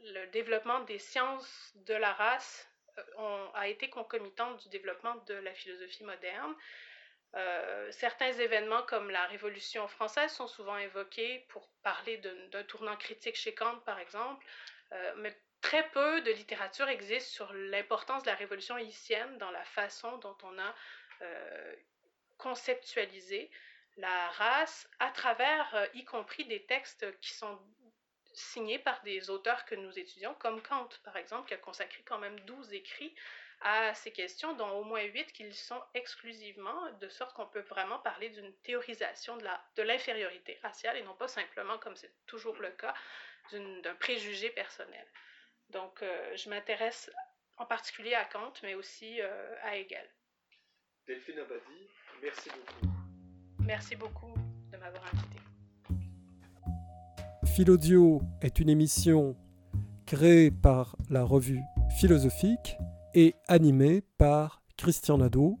le 0.00 0.26
développement 0.28 0.80
des 0.80 0.98
sciences 0.98 1.72
de 1.74 1.94
la 1.94 2.12
race 2.12 2.68
euh, 2.98 3.46
a 3.54 3.68
été 3.68 3.90
concomitant 3.90 4.52
du 4.54 4.68
développement 4.70 5.16
de 5.26 5.34
la 5.34 5.52
philosophie 5.52 6.04
moderne, 6.04 6.54
euh, 7.36 7.92
certains 7.92 8.32
événements 8.32 8.82
comme 8.82 9.10
la 9.10 9.26
Révolution 9.26 9.86
française 9.88 10.32
sont 10.32 10.46
souvent 10.46 10.78
évoqués 10.78 11.44
pour 11.48 11.68
parler 11.82 12.16
d'un 12.18 12.62
tournant 12.64 12.96
critique 12.96 13.36
chez 13.36 13.54
Kant, 13.54 13.76
par 13.84 13.98
exemple, 13.98 14.44
euh, 14.92 15.12
mais 15.18 15.36
très 15.66 15.88
peu 15.88 16.20
de 16.20 16.30
littérature 16.30 16.88
existe 16.88 17.26
sur 17.26 17.52
l'importance 17.52 18.22
de 18.22 18.28
la 18.28 18.36
Révolution 18.36 18.76
haïtienne 18.76 19.36
dans 19.38 19.50
la 19.50 19.64
façon 19.64 20.16
dont 20.18 20.36
on 20.44 20.56
a 20.60 20.74
euh, 21.22 21.74
conceptualisé 22.38 23.50
la 23.96 24.28
race 24.28 24.88
à 25.00 25.10
travers, 25.10 25.88
y 25.94 26.04
compris 26.04 26.44
des 26.44 26.62
textes 26.66 27.04
qui 27.18 27.32
sont 27.32 27.58
signés 28.32 28.78
par 28.78 29.02
des 29.02 29.28
auteurs 29.28 29.64
que 29.64 29.74
nous 29.74 29.98
étudions, 29.98 30.34
comme 30.34 30.62
Kant, 30.62 30.88
par 31.02 31.16
exemple, 31.16 31.48
qui 31.48 31.54
a 31.54 31.56
consacré 31.56 32.00
quand 32.04 32.18
même 32.18 32.38
12 32.40 32.72
écrits 32.72 33.16
à 33.60 33.92
ces 33.94 34.12
questions, 34.12 34.52
dont 34.52 34.70
au 34.70 34.84
moins 34.84 35.02
huit 35.02 35.32
qui 35.32 35.52
sont 35.52 35.82
exclusivement, 35.94 36.92
de 37.00 37.08
sorte 37.08 37.34
qu'on 37.34 37.46
peut 37.46 37.66
vraiment 37.68 37.98
parler 37.98 38.28
d'une 38.28 38.54
théorisation 38.58 39.36
de 39.36 39.82
l'infériorité 39.82 40.60
raciale 40.62 40.96
et 40.96 41.02
non 41.02 41.14
pas 41.14 41.26
simplement, 41.26 41.76
comme 41.78 41.96
c'est 41.96 42.12
toujours 42.26 42.60
le 42.60 42.70
cas, 42.70 42.94
d'un 43.50 43.94
préjugé 43.96 44.50
personnel. 44.50 45.08
Donc, 45.70 46.02
euh, 46.02 46.36
je 46.36 46.48
m'intéresse 46.48 47.10
en 47.56 47.66
particulier 47.66 48.14
à 48.14 48.24
Kant, 48.24 48.52
mais 48.62 48.74
aussi 48.74 49.20
euh, 49.20 49.54
à 49.62 49.76
Hegel. 49.76 50.06
Delphine 51.06 51.38
Abadi, 51.38 51.88
merci 52.22 52.50
beaucoup. 52.50 52.92
Merci 53.60 53.96
beaucoup 53.96 54.34
de 54.72 54.76
m'avoir 54.76 55.02
invité. 55.12 55.38
Philodio 57.54 58.20
est 58.42 58.60
une 58.60 58.68
émission 58.68 59.36
créée 60.04 60.50
par 60.50 60.96
la 61.08 61.24
revue 61.24 61.62
philosophique 61.98 62.76
et 63.14 63.34
animé 63.48 64.02
par 64.18 64.62
Christian 64.76 65.18
Nadeau, 65.18 65.58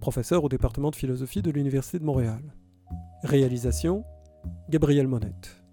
professeur 0.00 0.44
au 0.44 0.48
département 0.48 0.90
de 0.90 0.96
philosophie 0.96 1.42
de 1.42 1.50
l'Université 1.50 1.98
de 1.98 2.04
Montréal. 2.04 2.42
Réalisation 3.22 4.04
Gabriel 4.68 5.06
Monette. 5.06 5.65